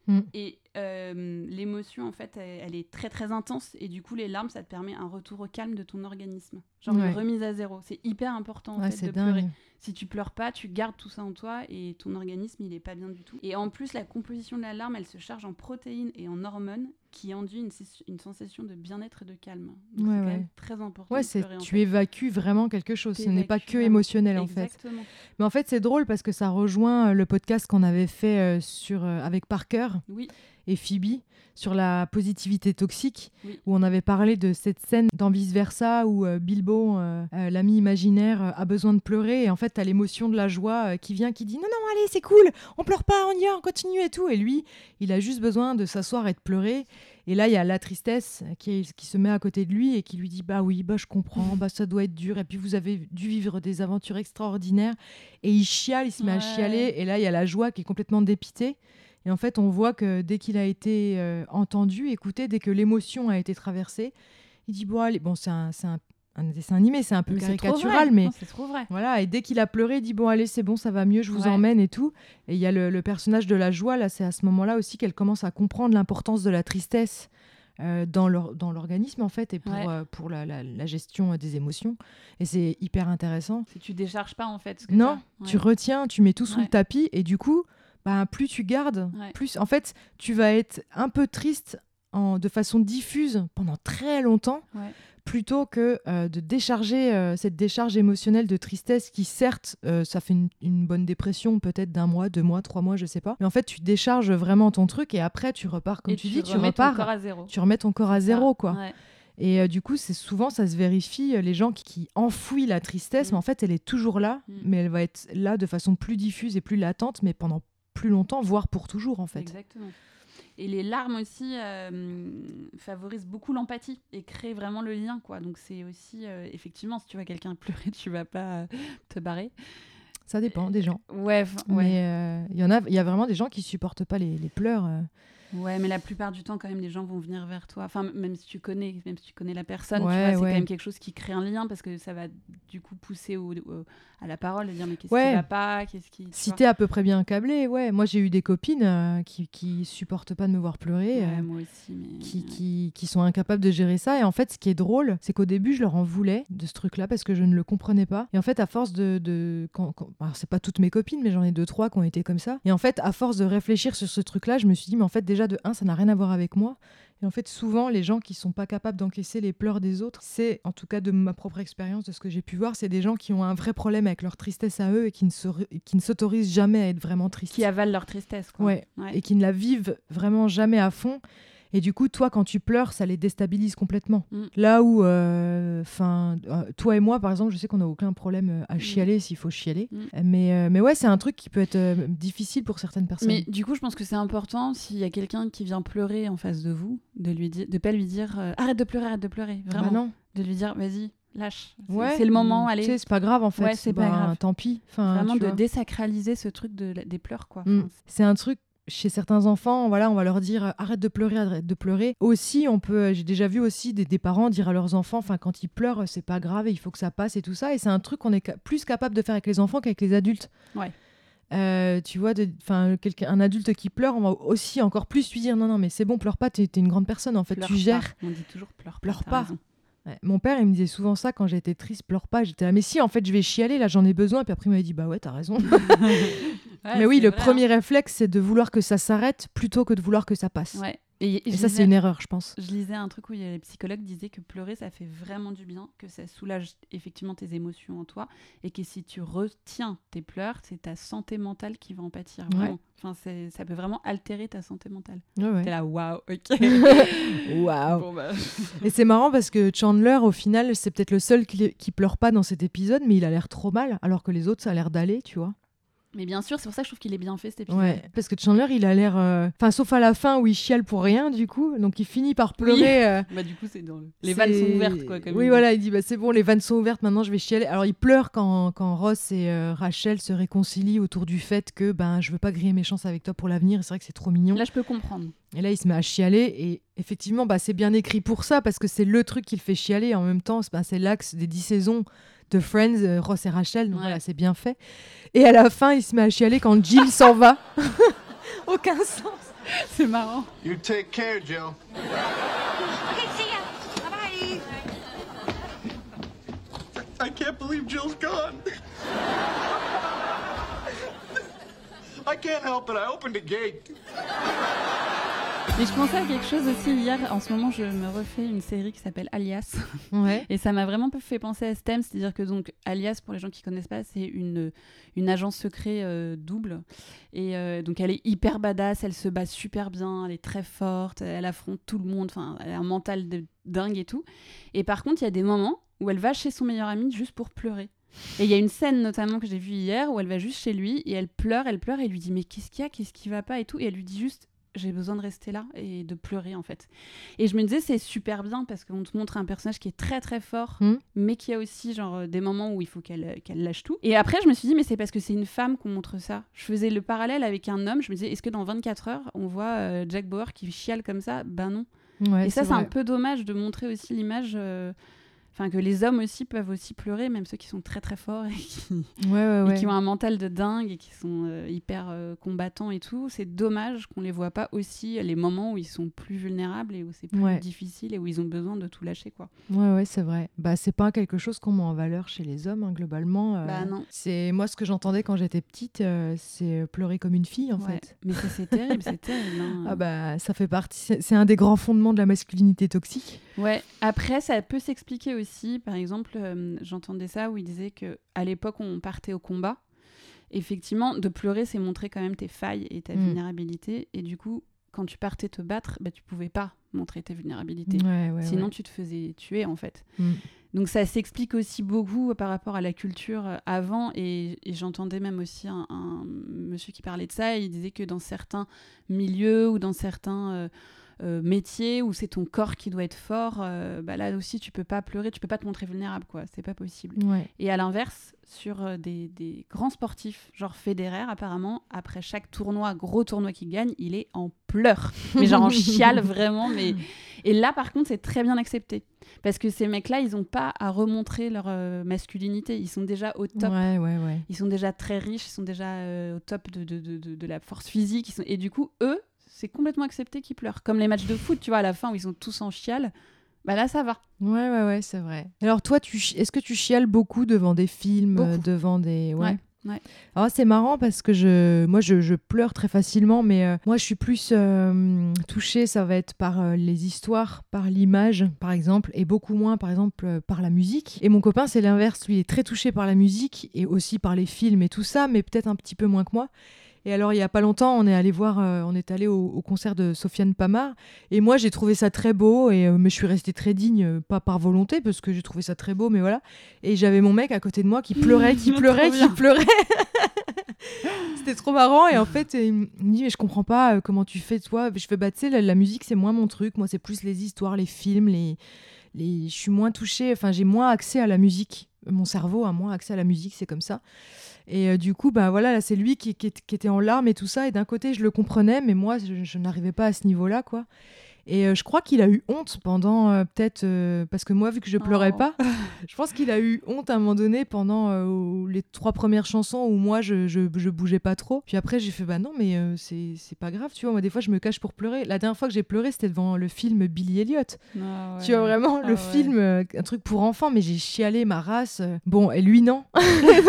[0.07, 0.21] Mm.
[0.35, 3.75] Et euh, l'émotion, en fait, elle, elle est très très intense.
[3.81, 6.61] Et du coup, les larmes, ça te permet un retour au calme de ton organisme.
[6.81, 7.09] Genre Ouais.
[7.11, 7.81] une remise à zéro.
[7.83, 9.33] C'est hyper important en Ouais, fait, c'est de dingue.
[9.33, 9.47] pleurer.
[9.85, 12.81] Si tu pleures pas, tu gardes tout ça en toi et ton organisme, il est
[12.81, 13.39] pas bien du tout.
[13.43, 16.43] Et en plus, la composition de la larme, elle se charge en protéines et en
[16.43, 19.73] hormones qui induit une, sens- une sensation de bien-être et de calme.
[19.95, 20.33] Donc Ouais, c'est quand ouais.
[20.33, 21.15] même très important.
[21.15, 23.19] Ouais, c'est tu évacues vraiment quelque chose.
[23.19, 24.75] Ce n'est pas que émotionnel en fait.
[25.39, 28.39] Mais en fait, c'est drôle parce que ça rejoint euh, le podcast qu'on avait fait
[28.39, 30.29] euh, sur euh, avec Parker Oui.
[30.67, 31.21] Et Phoebe
[31.57, 33.61] sur la positivité toxique, Oui.
[33.65, 37.49] où on avait parlé de cette scène dans Vice Versa où euh, Bilbo, euh, euh,
[37.49, 41.15] l'ami imaginaire, a besoin de pleurer et en fait, t'as l'émotion de la joie qui
[41.15, 43.61] vient, qui dit non non allez c'est cool, on pleure pas, on y va, on
[43.61, 44.29] continue et tout.
[44.29, 44.65] Et lui,
[44.99, 46.87] il a juste besoin de s'asseoir et de pleurer.
[47.29, 49.73] Et là, il y a la tristesse qui, est- qui se met à côté de
[49.73, 52.37] lui et qui lui dit Bah oui, bah je comprends, bah ça doit être dur.
[52.37, 54.95] Et puis vous avez dû vivre des aventures extraordinaires.
[55.45, 56.95] Et il chiale, il se met à chialer.
[56.97, 58.77] Et là, il y a la joie qui est complètement dépitée.
[59.27, 62.71] Et en fait, on voit que dès qu'il a été euh, entendu, écouté, dès que
[62.71, 64.13] l'émotion a été traversée,
[64.69, 65.99] il dit Bon, allez, bon, c'est un, c'est un,
[66.37, 68.87] un dessin animé, c'est un peu Mais caricatural, mais c'est trop vrai.
[68.91, 71.23] voilà, et dès qu'il a pleuré, il dit bon allez c'est bon, ça va mieux,
[71.23, 71.49] je vous Ouais.
[71.49, 72.13] emmène et tout.
[72.49, 74.77] Et il y a le, le personnage de la joie là, c'est à ce moment-là
[74.77, 77.31] aussi qu'elle commence à comprendre l'importance de la tristesse
[77.81, 79.87] euh, dans leur- dans l'organisme en fait et pour Ouais.
[79.89, 81.97] euh, pour la, la- la gestion des émotions.
[82.41, 83.65] Et c'est hyper intéressant.
[83.73, 84.81] Si tu décharges pas en fait.
[84.81, 87.63] Ce que Non, tu retiens, tu mets tout sous le tapis et du coup,
[88.05, 89.33] bah, plus tu gardes, Ouais.
[89.33, 91.79] plus en fait tu vas être un peu triste
[92.13, 94.93] en, de façon diffuse pendant très longtemps Ouais.
[95.25, 100.21] plutôt que euh, de décharger euh, cette décharge émotionnelle de tristesse qui certes euh, ça
[100.21, 103.37] fait une, une bonne dépression peut-être d'un mois, deux mois, trois mois, je sais pas.
[103.41, 106.29] Mais en fait tu décharges vraiment ton truc et après tu repars comme Et tu,
[106.29, 107.45] tu dis, tu remets ton repars, corps à zéro.
[107.47, 108.73] tu remets ton corps à zéro quoi.
[108.75, 108.93] Ouais.
[109.39, 112.69] Et euh, du coup c'est souvent ça se vérifie euh, les gens qui, qui enfouissent
[112.69, 113.35] la tristesse, Mm.
[113.35, 114.53] mais en fait elle est toujours là, Mm.
[114.65, 117.61] mais elle va être là de façon plus diffuse et plus latente, mais pendant
[117.95, 119.41] plus longtemps, voire pour toujours en fait.
[119.41, 119.91] Exactement.
[120.59, 122.31] Et les larmes aussi euh,
[122.77, 125.41] favorisent beaucoup l'empathie et créent vraiment le lien, quoi.
[125.41, 128.67] Donc c'est aussi, euh, effectivement, si tu vois quelqu'un pleurer, tu vas pas euh,
[129.09, 129.51] te barrer.
[130.27, 131.01] Ça dépend des gens.
[131.13, 131.85] Ouais, ouais.
[131.85, 134.19] Mais euh, il y en a, il y a vraiment des gens qui supportent pas
[134.19, 134.89] les, les pleurs.
[135.55, 137.85] Ouais, mais la plupart du temps, quand même, les gens vont venir vers toi.
[137.85, 140.49] Enfin, même si tu connais, même si tu connais la personne, Ouais, c'est ouais.
[140.51, 142.23] quand même quelque chose qui crée un lien parce que ça va
[142.69, 143.85] du coup pousser au, au-
[144.21, 145.29] à la parole, de dire mais qu'est-ce Ouais.
[145.31, 146.25] qui va pas, qu'est-ce qui.
[146.25, 147.93] tu Si t'es à peu près bien câblé, ouais.
[147.93, 151.37] Moi, j'ai eu des copines euh, qui, qui supportent pas de me voir pleurer, Ouais,
[151.39, 152.19] euh, moi aussi, mais.
[152.21, 154.19] qui, qui, qui sont incapables de gérer ça.
[154.19, 156.65] Et en fait, ce qui est drôle, c'est qu'au début, je leur en voulais de
[156.67, 158.29] ce truc-là parce que je ne le comprenais pas.
[158.33, 159.19] Et en fait, à force de.
[159.23, 161.99] de quand, quand- alors, c'est pas toutes mes copines, mais j'en ai deux, trois qui
[161.99, 162.59] ont été comme ça.
[162.65, 165.05] Et en fait, à force de réfléchir sur ce truc-là, je me suis dit, mais
[165.05, 166.77] en fait, déjà, de un, ça n'a rien à voir avec moi.
[167.23, 170.21] Et en fait, souvent, les gens qui sont pas capables d'encaisser les pleurs des autres,
[170.23, 172.89] c'est, en tout cas de ma propre expérience, de ce que j'ai pu voir, c'est
[172.89, 175.31] des gens qui ont un vrai problème avec leur tristesse à eux et qui ne
[175.31, 175.49] se-
[175.85, 177.55] qui ne s'autorisent jamais à être vraiment tristes.
[177.55, 178.67] Qui avalent leur tristesse, quoi.
[178.67, 178.85] Ouais.
[179.15, 181.21] Et qui ne la vivent vraiment jamais à fond.
[181.75, 184.25] Et du coup, toi, quand tu pleures, ça les déstabilise complètement.
[184.31, 184.43] Mm.
[184.57, 185.05] Là où,
[185.81, 186.39] enfin,
[186.77, 189.37] toi et moi, par exemple, je sais qu'on n'a aucun problème euh, à chialer s'il
[189.37, 189.89] faut chialer.
[189.91, 189.99] Mm.
[190.25, 193.29] Mais, euh, mais ouais, c'est un truc qui peut être euh, difficile pour certaines personnes.
[193.29, 196.29] Mais du coup, je pense que c'est important s'il y a quelqu'un qui vient pleurer
[196.29, 199.07] en face de vous, de lui dire, de pas lui dire euh, arrête de pleurer,
[199.07, 200.11] arrête de pleurer, Ah bah vraiment, non.
[200.37, 201.75] de lui dire vas-y, lâche.
[201.89, 202.25] C'est- Ouais.
[202.25, 202.69] le moment, Mm.
[202.69, 202.83] allez.
[202.85, 203.65] Tu sais, c'est pas grave en fait.
[203.65, 204.37] Ouais, c'est pas grave.
[204.39, 204.81] Tant pis.
[204.91, 205.53] Enfin, Vraiment de vois.
[205.53, 207.63] désacraliser ce truc de, des pleurs, quoi.
[207.67, 207.79] Mm.
[207.81, 211.09] Enfin, C'est un truc chez certains enfants, voilà, on va leur dire euh, arrête de
[211.09, 212.17] pleurer, arrête de pleurer.
[212.21, 215.19] Aussi, on peut, euh, j'ai déjà vu aussi des, des parents dire à leurs enfants,
[215.19, 217.43] enfin quand ils pleurent, euh, c'est pas grave, et il faut que ça passe et
[217.43, 217.75] tout ça.
[217.75, 220.01] Et c'est un truc qu'on est ca- plus capable de faire avec les enfants qu'avec
[220.01, 220.51] les adultes.
[220.77, 220.93] Ouais.
[221.53, 225.57] Euh, tu vois, enfin, un adulte qui pleure, on va aussi encore plus lui dire
[225.57, 227.75] non, non, mais c'est bon, pleure pas, t'es, une grande personne en fait, pleure tu
[227.75, 227.79] pas.
[227.79, 228.15] gères.
[228.23, 229.47] On dit toujours pleure, Pleure pas.
[230.07, 230.19] Ouais.
[230.23, 232.45] Mon père, il me disait souvent ça quand j'étais triste, pleure pas.
[232.45, 234.45] J'étais là, mais si, en fait, je vais chialer, là, j'en ai besoin.
[234.45, 235.59] Puis après, il m'avait dit, bah ouais, t'as raison.
[236.85, 237.43] Ouais, mais oui, le vrai, hein.
[237.43, 240.75] premier réflexe, c'est de vouloir que ça s'arrête plutôt que de vouloir que ça passe.
[240.75, 240.99] Ouais.
[241.25, 242.55] Et, ça, c'est une erreur, je pense.
[242.59, 245.89] Je lisais un truc où les psychologues disaient que pleurer, ça fait vraiment du bien,
[245.99, 248.29] que ça soulage effectivement tes émotions en toi,
[248.63, 252.47] et que si tu retiens tes pleurs, c'est ta santé mentale qui va en pâtir.
[252.59, 252.75] Ouais.
[253.03, 253.15] Enfin,
[253.51, 255.21] ça peut vraiment altérer ta santé mentale.
[255.39, 255.63] Ouais, ouais.
[255.63, 256.59] T'es là, waouh, ok.
[257.57, 258.01] Waouh.
[258.01, 258.31] Bon, bah.
[258.83, 262.17] Et c'est marrant parce que Chandler, au final, c'est peut-être le seul qui, qui pleure
[262.17, 264.71] pas dans cet épisode, mais il a l'air trop mal, alors que les autres, ça
[264.71, 265.55] a l'air d'aller, tu vois.
[266.17, 267.81] Mais bien sûr, c'est pour ça que je trouve qu'il est bien fait cet épisode.
[267.81, 269.17] Ouais, parce que Chandler, il a l'air.
[269.17, 271.77] euh, Enfin, sauf à la fin où il chiale pour rien, du coup.
[271.79, 273.07] Donc il finit par pleurer.
[273.07, 274.09] euh, Bah, du coup, c'est dans le.
[274.23, 275.21] Les vannes sont ouvertes, quoi.
[275.21, 277.31] Comme oui, il voilà, il dit bah, c'est bon, les vannes sont ouvertes, maintenant je
[277.31, 277.67] vais chialer.
[277.67, 281.93] Alors il pleure quand, quand Ross et euh, Rachel se réconcilient autour du fait que
[281.93, 283.81] ben, je veux pas griller mes chances avec toi pour l'avenir.
[283.81, 284.55] Et C'est vrai que c'est trop mignon.
[284.55, 285.27] Là, je peux comprendre.
[285.57, 286.55] Et là, il se met à chialer.
[286.59, 289.61] Et effectivement, bah, c'est bien écrit pour ça, parce que c'est le truc qui le
[289.61, 290.15] fait chialer.
[290.15, 292.05] En même temps, c'est bah, c'est l'axe des 10 saisons
[292.55, 293.89] de Friends, euh, Ross et Rachel.
[293.91, 294.03] Donc Ouais.
[294.07, 294.77] voilà, c'est bien fait.
[295.35, 297.57] Et à la fin, il se met à chialer quand Jill s'en va.
[298.67, 299.33] Aucun sens.
[299.97, 300.45] C'est marrant.
[300.65, 301.73] You take care, Jill.
[301.95, 303.61] Okay, see ya.
[303.97, 304.61] Bye
[307.21, 307.27] bye.
[307.27, 308.55] I can't believe Jill's gone.
[312.27, 312.97] I can't help it.
[312.97, 313.91] I opened the gate.
[315.77, 317.19] Mais je pensais à quelque chose aussi hier.
[317.33, 319.77] En ce moment, je me refais une série qui s'appelle Alias.
[320.13, 320.47] Ouais.
[320.49, 323.41] Et ça m'a vraiment fait penser à ce thème, c'est-à-dire que donc Alias, pour les
[323.41, 324.71] gens qui connaissent pas, c'est une,
[325.17, 326.83] une agence secret euh, double.
[327.33, 330.63] Et euh, donc elle est hyper badass, elle se bat super bien, elle est très
[330.63, 334.25] forte, elle affronte tout le monde, enfin elle a un mental de dingue et tout.
[334.75, 337.11] Et par contre, il y a des moments où elle va chez son meilleur ami
[337.11, 337.91] juste pour pleurer.
[338.39, 340.61] Et il y a une scène notamment que j'ai vue hier où elle va juste
[340.61, 342.89] chez lui et elle pleure, elle pleure et lui dit mais qu'est-ce qu'il y a,
[342.89, 343.59] qu'est-ce qui va pas?
[343.59, 343.81] Et tout.
[343.81, 346.89] Et elle lui dit juste j'ai besoin de rester là et de pleurer en fait.
[347.39, 349.97] Et je me disais c'est super bien parce qu'on te montre un personnage qui est
[349.97, 350.95] très très fort Mm.
[351.15, 353.83] mais qui a aussi genre euh, des moments où il faut qu'elle euh, qu'elle lâche
[353.83, 353.99] tout.
[354.03, 356.19] Et après je me suis dit mais c'est parce que c'est une femme qu'on montre
[356.19, 356.45] ça.
[356.53, 359.31] Je faisais le parallèle avec un homme, je me disais est-ce que dans 24 heures
[359.35, 361.45] on voit euh, Jack Bauer qui chiale comme ça?
[361.45, 361.87] Ben non.
[362.29, 364.93] Ouais, et ça c'est un peu dommage de montrer aussi l'image euh,
[365.57, 368.45] Enfin, que les hommes aussi peuvent aussi pleurer, même ceux qui sont très très forts
[368.47, 368.93] et qui,
[369.29, 369.75] Ouais, ouais, et ouais.
[369.79, 373.29] qui ont un mental de dingue et qui sont euh, hyper euh, combattants et tout.
[373.29, 377.05] C'est dommage qu'on les voit pas aussi les moments où ils sont plus vulnérables et
[377.05, 379.49] où c'est plus difficile et où ils ont besoin de tout lâcher, quoi.
[379.71, 380.51] Ouais, ouais, c'est vrai.
[380.59, 383.55] Bah, c'est pas quelque chose qu'on met en valeur chez les hommes, hein, globalement.
[383.57, 384.05] euh, Bah, non.
[384.11, 386.03] C'est moi ce que j'entendais quand j'étais petite,
[386.37, 388.17] c'est pleurer comme une fille, en fait.
[388.25, 389.61] Mais c'est terrible, c'est terrible.
[389.61, 389.85] hein.
[389.89, 391.15] Ah bah, ça fait partie.
[391.21, 393.41] C'est un des grands fondements de la masculinité toxique.
[393.57, 393.83] Ouais.
[394.01, 395.44] Après, ça peut s'expliquer aussi.
[395.79, 399.79] Par exemple, euh, j'entendais ça où il disait que à l'époque on partait au combat,
[400.51, 403.25] effectivement, de pleurer, c'est montrer quand même tes failles et ta Mm.
[403.25, 404.09] vulnérabilité.
[404.13, 407.99] Et du coup, quand tu partais te battre, bah, tu pouvais pas montrer tes vulnérabilités.
[408.05, 408.71] Ouais, ouais, Sinon, ouais.
[408.71, 410.05] tu te faisais tuer en fait.
[410.19, 410.33] Mm.
[410.75, 415.21] Donc ça s'explique aussi beaucoup par rapport à la culture euh, avant et, et j'entendais
[415.21, 418.67] même aussi un, un monsieur qui parlait de ça, il disait que dans certains
[419.09, 420.69] milieux ou dans certains euh,
[421.23, 424.73] euh, métiers où c'est ton corps qui doit être fort, euh, bah là aussi tu
[424.73, 427.17] peux pas pleurer, tu peux pas te montrer vulnérable quoi, c'est pas possible.
[427.25, 427.49] Ouais.
[427.59, 432.95] Et à l'inverse, sur euh, des, des grands sportifs, genre Federer, apparemment, après chaque tournoi,
[432.95, 435.13] gros tournoi qu'il gagne, il est en pleurs.
[435.35, 436.69] Mais genre en chiale vraiment.
[436.69, 436.95] Mais...
[437.45, 439.05] Et là, par contre, c'est très bien accepté.
[439.43, 442.79] Parce que ces mecs-là, ils n'ont pas à remontrer leur euh, masculinité.
[442.79, 443.71] Ils sont déjà au top.
[443.73, 444.41] Ouais, ouais, ouais.
[444.49, 445.99] Ils sont déjà très riches, ils sont déjà
[446.35, 448.29] au top de, de, de, de- de la force physique.
[448.29, 448.43] Ils sont...
[448.47, 449.21] Et du coup, eux,
[449.55, 450.83] c'est complètement accepté qu'ils pleurent.
[450.83, 452.71] Comme les matchs de foot, tu vois, à la fin où ils sont tous en
[452.73, 453.13] chiale.
[453.65, 454.19] Bah là, ça va.
[454.41, 455.47] Ouais, ouais, ouais, c'est vrai.
[455.63, 458.59] Alors toi, tu est-ce que tu chiales beaucoup devant des films, Beaucoup.
[458.59, 459.33] devant des...
[459.33, 459.57] Ouais.
[459.85, 460.03] Ouais, ouais.
[460.35, 463.97] Alors c'est marrant parce que je, moi, je, je pleure très facilement, mais euh, moi,
[463.97, 468.73] je suis plus euh, touchée, ça va être par euh, les histoires, par l'image, par
[468.73, 471.21] exemple, et beaucoup moins, par exemple, par la musique.
[471.23, 472.27] Et mon copain, c'est l'inverse.
[472.27, 475.05] Lui, il est très touché par la musique et aussi par les films et tout
[475.05, 476.49] ça, mais peut-être un petit peu moins que moi.
[477.07, 479.27] Et alors, il y a pas longtemps, on est allé voir, euh, on est allé
[479.27, 480.95] au, au concert de Sofiane Pamar.
[481.31, 482.71] Et moi, j'ai trouvé ça très beau.
[482.71, 485.43] Et euh, mais je suis restée très digne, euh, pas par volonté, parce que j'ai
[485.43, 486.41] trouvé ça très beau, mais voilà.
[486.83, 489.67] Et j'avais mon mec à côté de moi qui pleurait, qui pleurait, qui pleurait.
[491.37, 492.09] C'était trop marrant.
[492.09, 494.91] Et en fait, il me dit, mais je comprends pas comment tu fais, toi.
[494.95, 496.79] Je fais, bah, tu sais, la, la musique, c'est moins mon truc.
[496.79, 498.57] Moi, c'est plus les histoires, les films, les.
[499.15, 499.49] les...
[499.49, 501.91] Je suis moins touchée, enfin, j'ai moins accès à la musique.
[502.07, 504.01] Mon cerveau a moins accès à la musique, c'est comme ça.
[504.67, 507.47] Et euh, du coup, bah voilà, là, c'est lui qui, était en larmes et tout
[507.47, 507.69] ça.
[507.69, 510.87] Et d'un côté, je le comprenais, mais moi, je n'arrivais pas à ce niveau-là, quoi.
[511.47, 514.71] Et euh, je crois qu'il a eu honte pendant euh, peut-être euh, parce que moi
[514.71, 515.39] vu que je pleurais Oh.
[515.39, 515.55] pas,
[516.09, 519.47] je pense qu'il a eu honte à un moment donné pendant euh, les trois premières
[519.47, 521.63] chansons où moi je, je, je bougeais pas trop.
[521.67, 524.31] Puis après j'ai fait bah non mais c'est c'est pas grave tu vois moi des
[524.31, 525.25] fois je me cache pour pleurer.
[525.25, 527.61] La dernière fois que j'ai pleuré c'était devant le film Billy Elliot.
[528.01, 529.21] Ah Tu vois vraiment Ah le ouais.
[529.33, 532.01] film un truc pour enfants mais j'ai chialé ma race.
[532.27, 533.05] Bon et lui non.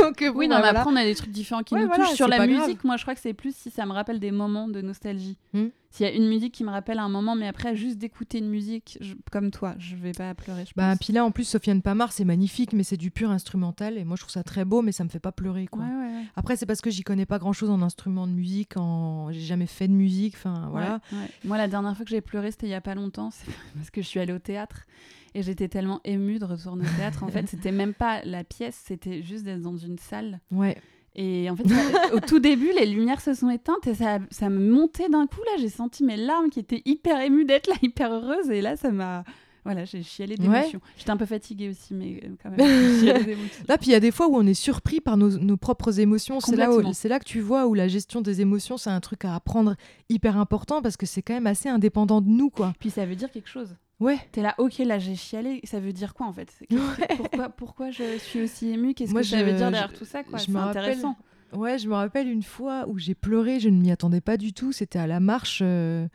[0.02, 0.80] Donc bon, Oui, non, bah, mais voilà.
[0.82, 2.16] après, on a des trucs différents qui Ouais, nous voilà, touchent.
[2.16, 2.78] Sur la musique, grave.
[2.86, 5.38] moi, je crois que c'est plus si ça me rappelle des moments de nostalgie.
[5.54, 5.68] Hmm.
[5.96, 8.50] S'il y a une musique qui me rappelle un moment, mais après, juste d'écouter une
[8.50, 11.00] musique, je- comme toi, je vais pas pleurer, je Bah, pense.
[11.00, 13.98] puis là, en plus, Sofiane Pamar, c'est magnifique, mais c'est du pur instrumental.
[13.98, 15.68] Et moi, je trouve ça très beau, mais ça me fait pas pleurer.
[15.68, 15.84] Quoi.
[15.84, 16.24] Ouais, ouais, ouais.
[16.36, 19.32] Après, c'est parce que j'y connais pas grand chose en instrument de musique, en...
[19.32, 20.34] j'ai jamais fait de musique.
[20.36, 21.00] Enfin, voilà.
[21.46, 23.90] Moi, la dernière fois que j'ai pleuré, c'était il y a pas longtemps, c'est parce
[23.90, 24.86] que je suis allée au théâtre
[25.34, 27.24] et j'étais tellement émue de retourner au théâtre.
[27.24, 30.42] En fait, c'était même pas la pièce, c'était juste d'être dans une salle.
[30.52, 30.78] Ouais.
[31.16, 34.50] Et en fait, ça- au tout début, les lumières se sont éteintes et ça, ça
[34.50, 35.40] me montait d'un coup.
[35.46, 38.50] Là, j'ai senti mes larmes qui étaient hyper émues d'être là, hyper heureuse.
[38.50, 39.24] Et là, ça m'a.
[39.64, 40.80] Voilà, j'ai chialé d'émotion.
[40.96, 42.60] J'étais un peu fatiguée aussi, mais euh, quand même.
[43.68, 46.00] Là, puis il y a des fois où on est surpris par nos, nos propres
[46.00, 46.40] émotions.
[46.40, 49.26] C'est là, où- là que tu vois où la gestion des émotions, c'est un truc
[49.26, 49.76] à apprendre
[50.08, 52.74] hyper important parce que c'est quand même assez indépendant de nous, quoi.
[52.80, 53.76] Puis ça veut dire quelque chose.
[54.00, 54.18] Ouais.
[54.34, 55.62] T'es là, ok, là j'ai chialé.
[55.64, 56.54] Ça veut dire quoi en fait?
[57.18, 58.94] Pourquoi, pourquoi je suis aussi émue?
[58.94, 60.38] Qu'est-ce que ça veut dire derrière je- tout ça quoi?
[60.38, 61.16] je C'est me rappelle- intéressant.
[61.54, 64.52] Ouais, je me rappelle une fois où j'ai pleuré, je ne m'y attendais pas du
[64.52, 64.74] tout.
[64.74, 66.08] C'était à la marche, euh,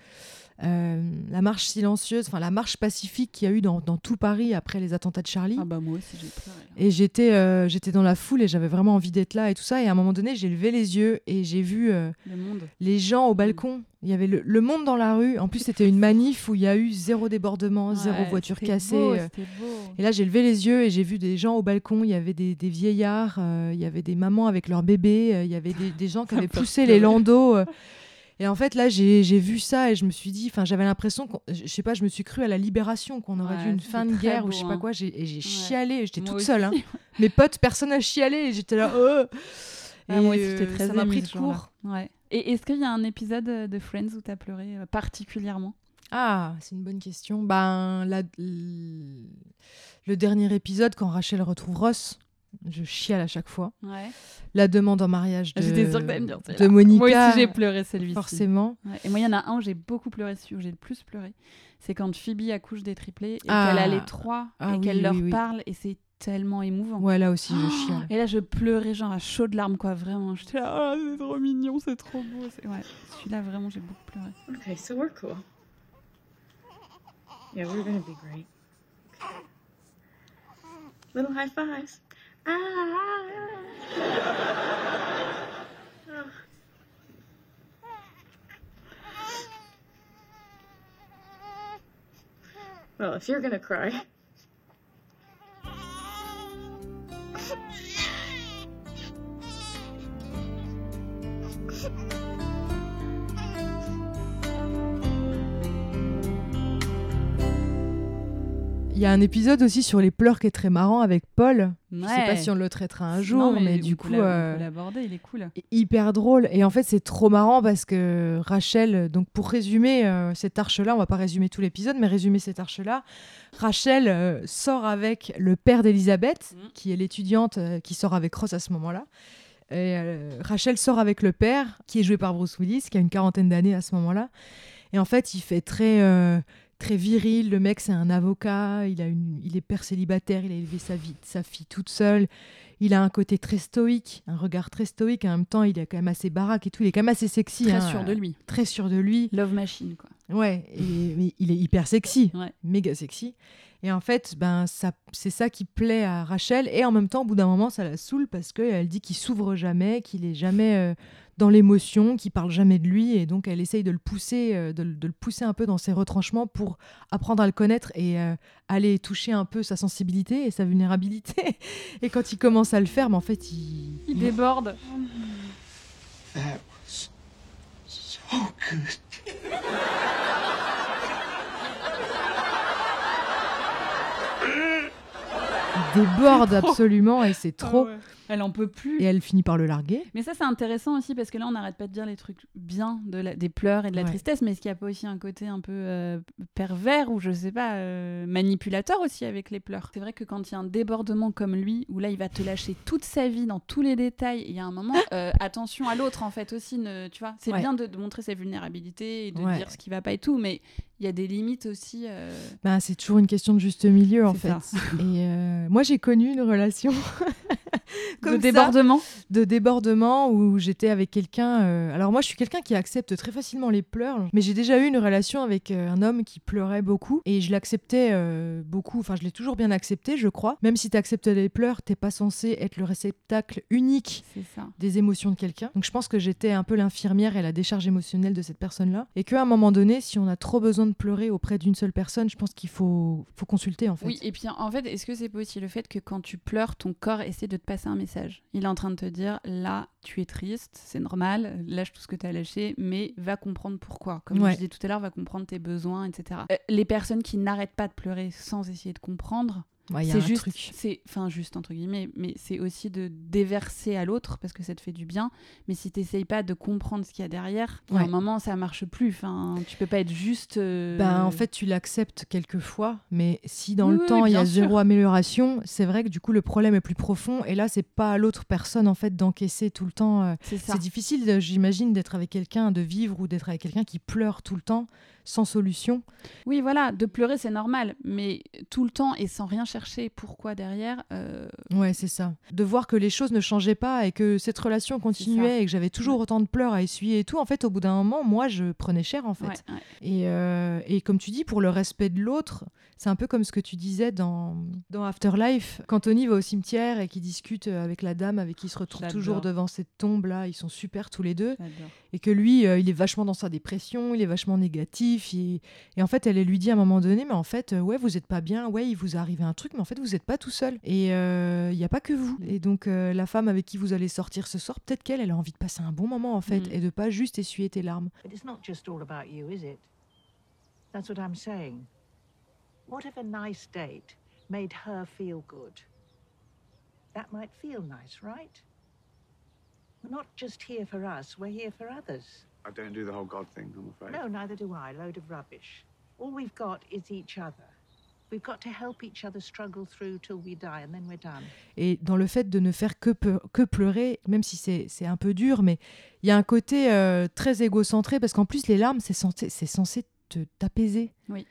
[0.63, 4.17] euh, la marche silencieuse, enfin la marche pacifique qu'il y a eu dans, dans tout
[4.19, 5.57] Paris après les attentats de Charlie.
[5.59, 6.59] Ah bah moi aussi j'ai pleuré.
[6.77, 9.63] Et j'étais euh, j'étais dans la foule et j'avais vraiment envie d'être là et tout
[9.63, 9.83] ça.
[9.83, 12.61] Et à un moment donné, j'ai levé les yeux et j'ai vu euh, Le monde.
[12.81, 13.83] les gens au balcon.
[14.03, 15.39] Il y avait le, le monde dans la rue.
[15.39, 18.97] En plus, c'était une manif où il y a eu zéro débordement, zéro voiture cassée.
[18.97, 19.67] beau, c'était beau.
[19.99, 22.05] Et là, j'ai levé les yeux et j'ai vu des gens au balcon.
[22.05, 23.39] Il y avait des, des vieillards,
[23.73, 26.35] il y avait des mamans avec leurs bébés, il y avait des, des gens qui
[26.35, 27.57] avaient poussé les landaux.
[28.41, 31.29] Et en fait, là, j'ai vu ça et je me suis dit, enfin, j'avais l'impression,
[31.47, 33.81] je sais pas, je me suis cru à la libération, qu'on aurait Ouais, dû une
[33.81, 34.79] fin de guerre ou je sais pas hein.
[34.79, 34.93] quoi.
[34.93, 35.41] J'ai- Et j'ai Ouais.
[35.43, 36.65] chialé, j'étais toute seule.
[36.65, 36.71] hein.
[37.21, 39.25] Mes potes, personne n'a chialé et j'étais là, oh
[40.09, 41.71] Ah, moi Et, aussi, euh, très ça m'a pris de court.
[41.85, 42.11] Ouais.
[42.31, 45.75] Et est-ce qu'il y a un épisode euh, de Friends où t'as pleuré euh, particulièrement?
[46.11, 47.43] Ah, c'est une bonne question.
[47.43, 52.19] Ben, la- le dernier épisode, quand Rachel retrouve Ross,
[52.69, 53.73] je chiale à chaque fois.
[53.83, 54.11] Ouais.
[54.55, 56.69] La demande en mariage de, sûre que dire de celui-là.
[56.69, 56.99] Monica.
[56.99, 58.15] Moi aussi j'ai pleuré celui-ci.
[58.15, 58.77] Forcément.
[58.85, 59.01] Ouais.
[59.05, 60.77] Et moi il y en a un où j'ai beaucoup pleuré, celui où j'ai le
[60.77, 61.35] plus pleuré.
[61.79, 63.69] C'est quand Phoebe accouche des triplés et Ah.
[63.71, 65.31] qu'elle a les trois Ah et oui, qu'elle oui, leur oui.
[65.31, 66.99] parle et c'est tellement émouvant.
[66.99, 68.07] Ouais, là aussi, je Oh, chiale.
[68.11, 70.35] Et là, je pleurais genre à chaudes larmes, quoi, vraiment.
[70.35, 72.43] J'étais là, ah, c'est trop mignon, c'est trop beau.
[72.69, 72.83] Ouais,
[73.17, 74.29] celui-là, vraiment, j'ai beaucoup pleuré.
[74.55, 75.37] Okay, so we're cool.
[77.57, 78.45] Yeah, we're gonna be great.
[81.15, 82.01] Little high fives.
[82.47, 82.87] Ah.
[92.99, 94.03] Well, if you're gonna cry.
[109.01, 111.73] Il y a un épisode aussi sur les pleurs qui est très marrant avec Paul.
[111.91, 112.37] Je sais pas Ouais.
[112.37, 115.19] si on le traitera un jour, Non, mais, mais du coup, euh, l'aborder, il est
[115.19, 115.49] cool.
[115.71, 116.51] hyper drôle.
[116.53, 120.95] Et en fait, c'est trop marrant parce que Rachel, donc pour résumer euh, cette arche-là,
[120.95, 123.03] on va pas résumer tout l'épisode, mais résumer cette arche-là,
[123.59, 128.53] Rachel euh, sort avec le père d'Elisabeth, qui est l'étudiante euh, qui sort avec Ross
[128.53, 129.07] à ce moment-là.
[129.71, 129.97] Et
[130.43, 133.49] Rachel sort avec le père, qui est joué par Bruce Willis, qui a une quarantaine
[133.49, 134.29] d'années à ce moment-là.
[134.93, 136.03] Et en fait, il fait très,
[136.81, 137.51] très viril.
[137.51, 138.89] Le mec, c'est un avocat.
[138.89, 140.45] Il, a une, il est père célibataire.
[140.45, 142.27] Il a élevé sa, vie, sa fille toute seule.
[142.81, 145.25] Il a un côté très stoïque, un regard très stoïque.
[145.27, 146.83] En même temps, il est quand même assez baraque et tout.
[146.83, 147.65] Il est quand même assez sexy.
[147.65, 148.35] Très hein, sûr de lui.
[148.47, 149.29] Très sûr de lui.
[149.33, 150.09] Love machine, quoi.
[150.35, 152.53] Ouais, et, mais il est hyper sexy, Ouais.
[152.65, 153.35] méga sexy.
[153.83, 156.69] Et en fait, ben, ça, c'est ça qui plaît à Rachel.
[156.73, 159.17] Et en même temps, au bout d'un moment, ça la saoule parce qu'elle dit qu'il
[159.17, 160.95] s'ouvre jamais, qu'il est jamais euh,
[161.41, 163.17] dans l'émotion, qu'il parle jamais de lui.
[163.17, 165.67] Et donc, elle essaye de le pousser, euh, de, le- de le pousser un peu
[165.67, 166.79] dans ses retranchements pour
[167.11, 168.37] apprendre à le connaître et euh,
[168.69, 171.57] aller toucher un peu sa sensibilité et sa vulnérabilité.
[172.03, 174.77] et quand il commence à le faire, mais en fait, il, Il déborde.
[176.35, 177.09] That was
[178.73, 178.79] Il
[185.95, 187.87] déborde absolument et c'est trop.
[187.89, 187.99] Ah ouais.
[188.33, 189.01] Elle en peut plus.
[189.01, 190.05] Et elle finit par le larguer.
[190.15, 192.47] Mais ça, c'est intéressant aussi parce que là, on n'arrête pas de dire les trucs
[192.55, 194.09] bien de la- des pleurs et de la Ouais.
[194.09, 196.21] tristesse, mais est-ce qu'il n'y a pas aussi un côté un peu euh,
[196.55, 199.91] pervers ou je sais pas, euh, manipulateur aussi avec les pleurs?
[199.93, 202.29] C'est vrai que quand il y a un débordement comme lui, où là, il va
[202.29, 205.33] te lâcher toute sa vie dans tous les détails, il y a un moment, euh,
[205.41, 207.35] attention à l'autre en fait aussi, ne, tu vois.
[207.41, 207.59] C'est Ouais.
[207.59, 209.57] bien de, de montrer sa vulnérabilité et de Ouais.
[209.57, 210.61] dire ce qui va pas et tout, mais
[211.01, 212.05] il y a des limites aussi.
[212.07, 212.31] euh,
[212.63, 214.49] Ben, c'est toujours une question de juste milieu en fait.
[214.49, 214.61] ça.
[214.99, 216.93] Et euh, moi j'ai connu une relation
[218.21, 219.01] comme de ça, débordement.
[219.31, 221.63] de débordement où j'étais avec quelqu'un.
[221.63, 224.79] euh, Alors moi je suis quelqu'un qui accepte très facilement les pleurs, mais j'ai déjà
[224.79, 228.13] eu une relation avec un homme qui pleurait beaucoup et je l'acceptais
[228.65, 229.01] beaucoup.
[229.01, 230.57] Enfin je l'ai toujours bien accepté, je crois.
[230.63, 234.25] Même si tu acceptes les pleurs, t'es pas censé être le réceptacle unique
[234.79, 235.71] des émotions de quelqu'un.
[235.75, 239.07] Donc je pense que j'étais un peu l'infirmière et la décharge émotionnelle de cette personne-là.
[239.17, 241.93] Et qu'à un moment donné, si on a trop besoin de pleurer auprès d'une seule
[241.93, 244.07] personne, je pense qu'il faut, faut consulter en fait.
[244.07, 246.77] Oui, et puis en fait, est-ce que c'est aussi le fait que quand tu pleures,
[246.77, 248.43] ton corps essaie de te passer un message?
[248.53, 252.01] Il est en train de te dire là, tu es triste, c'est normal, lâche tout
[252.01, 254.23] ce que tu as lâché, mais va comprendre pourquoi.
[254.25, 254.51] Comme Ouais.
[254.53, 256.41] je disais tout à l'heure, va comprendre tes besoins, etc.
[256.51, 260.49] Euh, les personnes qui n'arrêtent pas de pleurer sans essayer de comprendre, Ouais, c'est juste,
[260.73, 264.75] c'est enfin juste entre guillemets, mais c'est aussi de déverser à l'autre parce que ça
[264.75, 265.31] te fait du bien.
[265.69, 268.55] Mais si t'essayes pas de comprendre ce qu'il y a derrière, à un moment ça
[268.57, 269.09] marche plus.
[269.09, 270.57] Enfin, tu peux pas être juste.
[270.59, 274.33] euh, Ben, en fait, tu l'acceptes quelquefois, mais si dans Oui, le oui, temps il
[274.33, 274.63] y a sûr.
[274.63, 277.45] zéro amélioration, c'est vrai que du coup le problème est plus profond.
[277.45, 280.23] Et là, c'est pas à l'autre personne en fait d'encaisser tout le temps.
[280.23, 284.43] euh, c'est difficile, j'imagine, d'être avec quelqu'un, de vivre ou d'être avec quelqu'un qui pleure
[284.43, 284.87] tout le temps
[285.25, 286.03] sans solution.
[286.47, 290.55] Oui, voilà, de pleurer c'est normal, mais tout le temps et sans rien chercher pourquoi
[290.55, 291.03] derrière.
[291.13, 292.35] euh, Ouais, c'est ça.
[292.53, 295.71] De voir que les choses ne changeaient pas et que cette relation continuait et que
[295.71, 298.25] j'avais toujours autant de pleurs à essuyer et tout, en fait, au bout d'un moment,
[298.25, 299.45] moi, je prenais cher, en fait.
[299.47, 299.81] ouais, ouais.
[300.03, 302.65] Et, euh, et comme tu dis, pour le respect de l'autre,
[302.97, 304.57] c'est un peu comme ce que tu disais dans,
[304.91, 308.67] dans Afterlife, quand Tony va au cimetière et qu'il discute avec la dame avec qui
[308.67, 311.57] il se retrouve toujours devant cette tombe-là, ils sont super tous les deux,
[312.13, 315.61] et que lui, euh, il est vachement dans sa dépression, il est vachement négatif, il-
[315.97, 317.97] et en fait, elle lui dit à un moment donné, mais en fait, euh, ouais,
[317.97, 320.09] vous êtes pas bien, ouais, il vous est arrivé un truc, mais en fait, vous
[320.09, 322.39] n'êtes pas tout seul, et euh, il n'y a pas que vous.
[322.45, 325.31] Et donc, euh, la femme avec qui vous allez sortir ce soir, peut-être qu'elle, elle
[325.31, 326.73] a envie de passer un bon moment, en fait, Mm.
[326.73, 328.11] et de pas juste essuyer tes larmes.
[328.23, 329.79] But it's not just all about you, is it?
[330.93, 331.85] That's what I'm saying.
[332.89, 334.17] What if a nice date
[334.49, 335.73] made her feel good?
[337.15, 338.65] That might feel nice, right?
[340.03, 342.47] We're not just here for us, we're here for others.
[342.67, 344.13] I don't do the whole God thing, I'm afraid.
[344.13, 344.93] No, neither do I.
[344.93, 345.85] Load of rubbish.
[346.19, 347.65] All we've got is each other.
[348.31, 351.43] We've got to help each other struggle through till we die, and then we're done.
[351.77, 355.07] Et dans le fait de ne faire que, peu- que pleurer, même si c'est c'est
[355.07, 355.79] un peu dur, mais
[356.23, 359.49] il y a un côté euh, très égocentré, parce qu'en plus, les larmes, c'est censé,
[359.49, 361.13] c'est censé te t'apaiser.
[361.29, 361.45] Oui.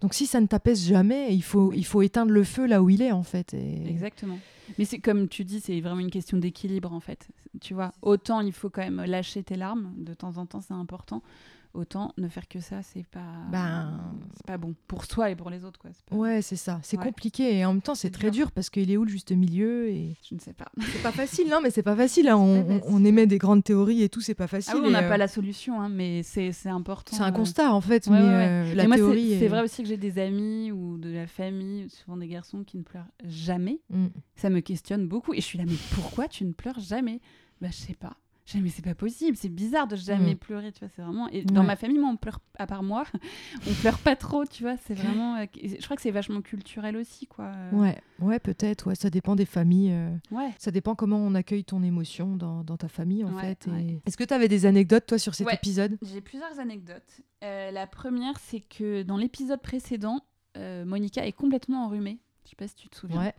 [0.00, 2.90] Donc si ça ne t'apaise jamais, il faut, il faut éteindre le feu là où
[2.90, 3.54] il est, en fait.
[3.54, 3.88] Et...
[3.88, 4.38] Exactement.
[4.78, 7.28] Mais c'est comme tu dis, c'est vraiment une question d'équilibre en fait.
[7.60, 10.74] Tu vois, autant il faut quand même lâcher tes larmes, de temps en temps c'est
[10.74, 11.22] important.
[11.74, 13.20] Autant ne faire que ça, c'est pas,
[13.52, 14.00] Ben-
[14.34, 15.90] c'est pas bon pour soi et pour les autres quoi.
[16.08, 16.80] Pas- Ouais, c'est ça.
[16.82, 17.04] C'est Ouais.
[17.04, 19.88] compliqué et en même temps, c'est très dur parce qu'il est où le juste milieu
[19.88, 20.16] et...
[20.28, 20.66] Je ne sais pas.
[20.92, 22.28] C'est pas facile, non, mais c'est pas facile.
[22.28, 22.36] hein.
[22.36, 24.72] On, pas on- on émet des grandes théories et tout, c'est pas facile.
[24.76, 27.14] Ah oui, on n'a et, pas euh, la solution, hein, mais c'est important.
[27.16, 27.32] C'est un euh.
[27.32, 28.28] constat, en fait, Ouais, mais ouais,
[28.72, 30.96] euh, la Et moi, c'est- théorie C'est est- vrai aussi que j'ai des amis ou
[30.98, 33.80] de la famille, souvent des garçons qui ne pleurent jamais.
[33.90, 34.06] Mm.
[34.36, 35.34] Ça me questionne beaucoup.
[35.34, 37.20] Et je suis là, mais pourquoi tu ne pleures jamais?
[37.60, 38.16] Bah, je sais pas.
[38.50, 40.38] Dis, mais c'est pas possible, c'est bizarre de jamais Mm.
[40.38, 41.28] pleurer, tu vois, c'est vraiment...
[41.28, 43.04] Et dans ma famille, moi, on pleure, à part moi,
[43.68, 45.36] on pleure pas trop, tu vois, c'est vraiment...
[45.36, 47.46] euh, Je crois que c'est vachement culturel aussi, quoi.
[47.54, 47.70] euh.
[47.72, 48.86] Ouais, ouais peut-être.
[48.88, 49.92] Ouais, ça dépend des familles.
[49.92, 50.50] euh, Ouais.
[50.58, 53.66] Ça dépend comment on accueille ton émotion dans, dans ta famille, en Ouais, fait.
[53.68, 54.00] et-.
[54.06, 55.98] Est-ce que tu avais des anecdotes, toi, sur cet épisode?
[56.02, 57.20] J'ai plusieurs anecdotes.
[57.44, 60.20] Euh, la première, c'est que dans l'épisode précédent,
[60.56, 62.18] euh, Monica est complètement enrhumée.
[62.48, 63.20] Je sais pas si tu te souviens.
[63.20, 63.34] Ouais.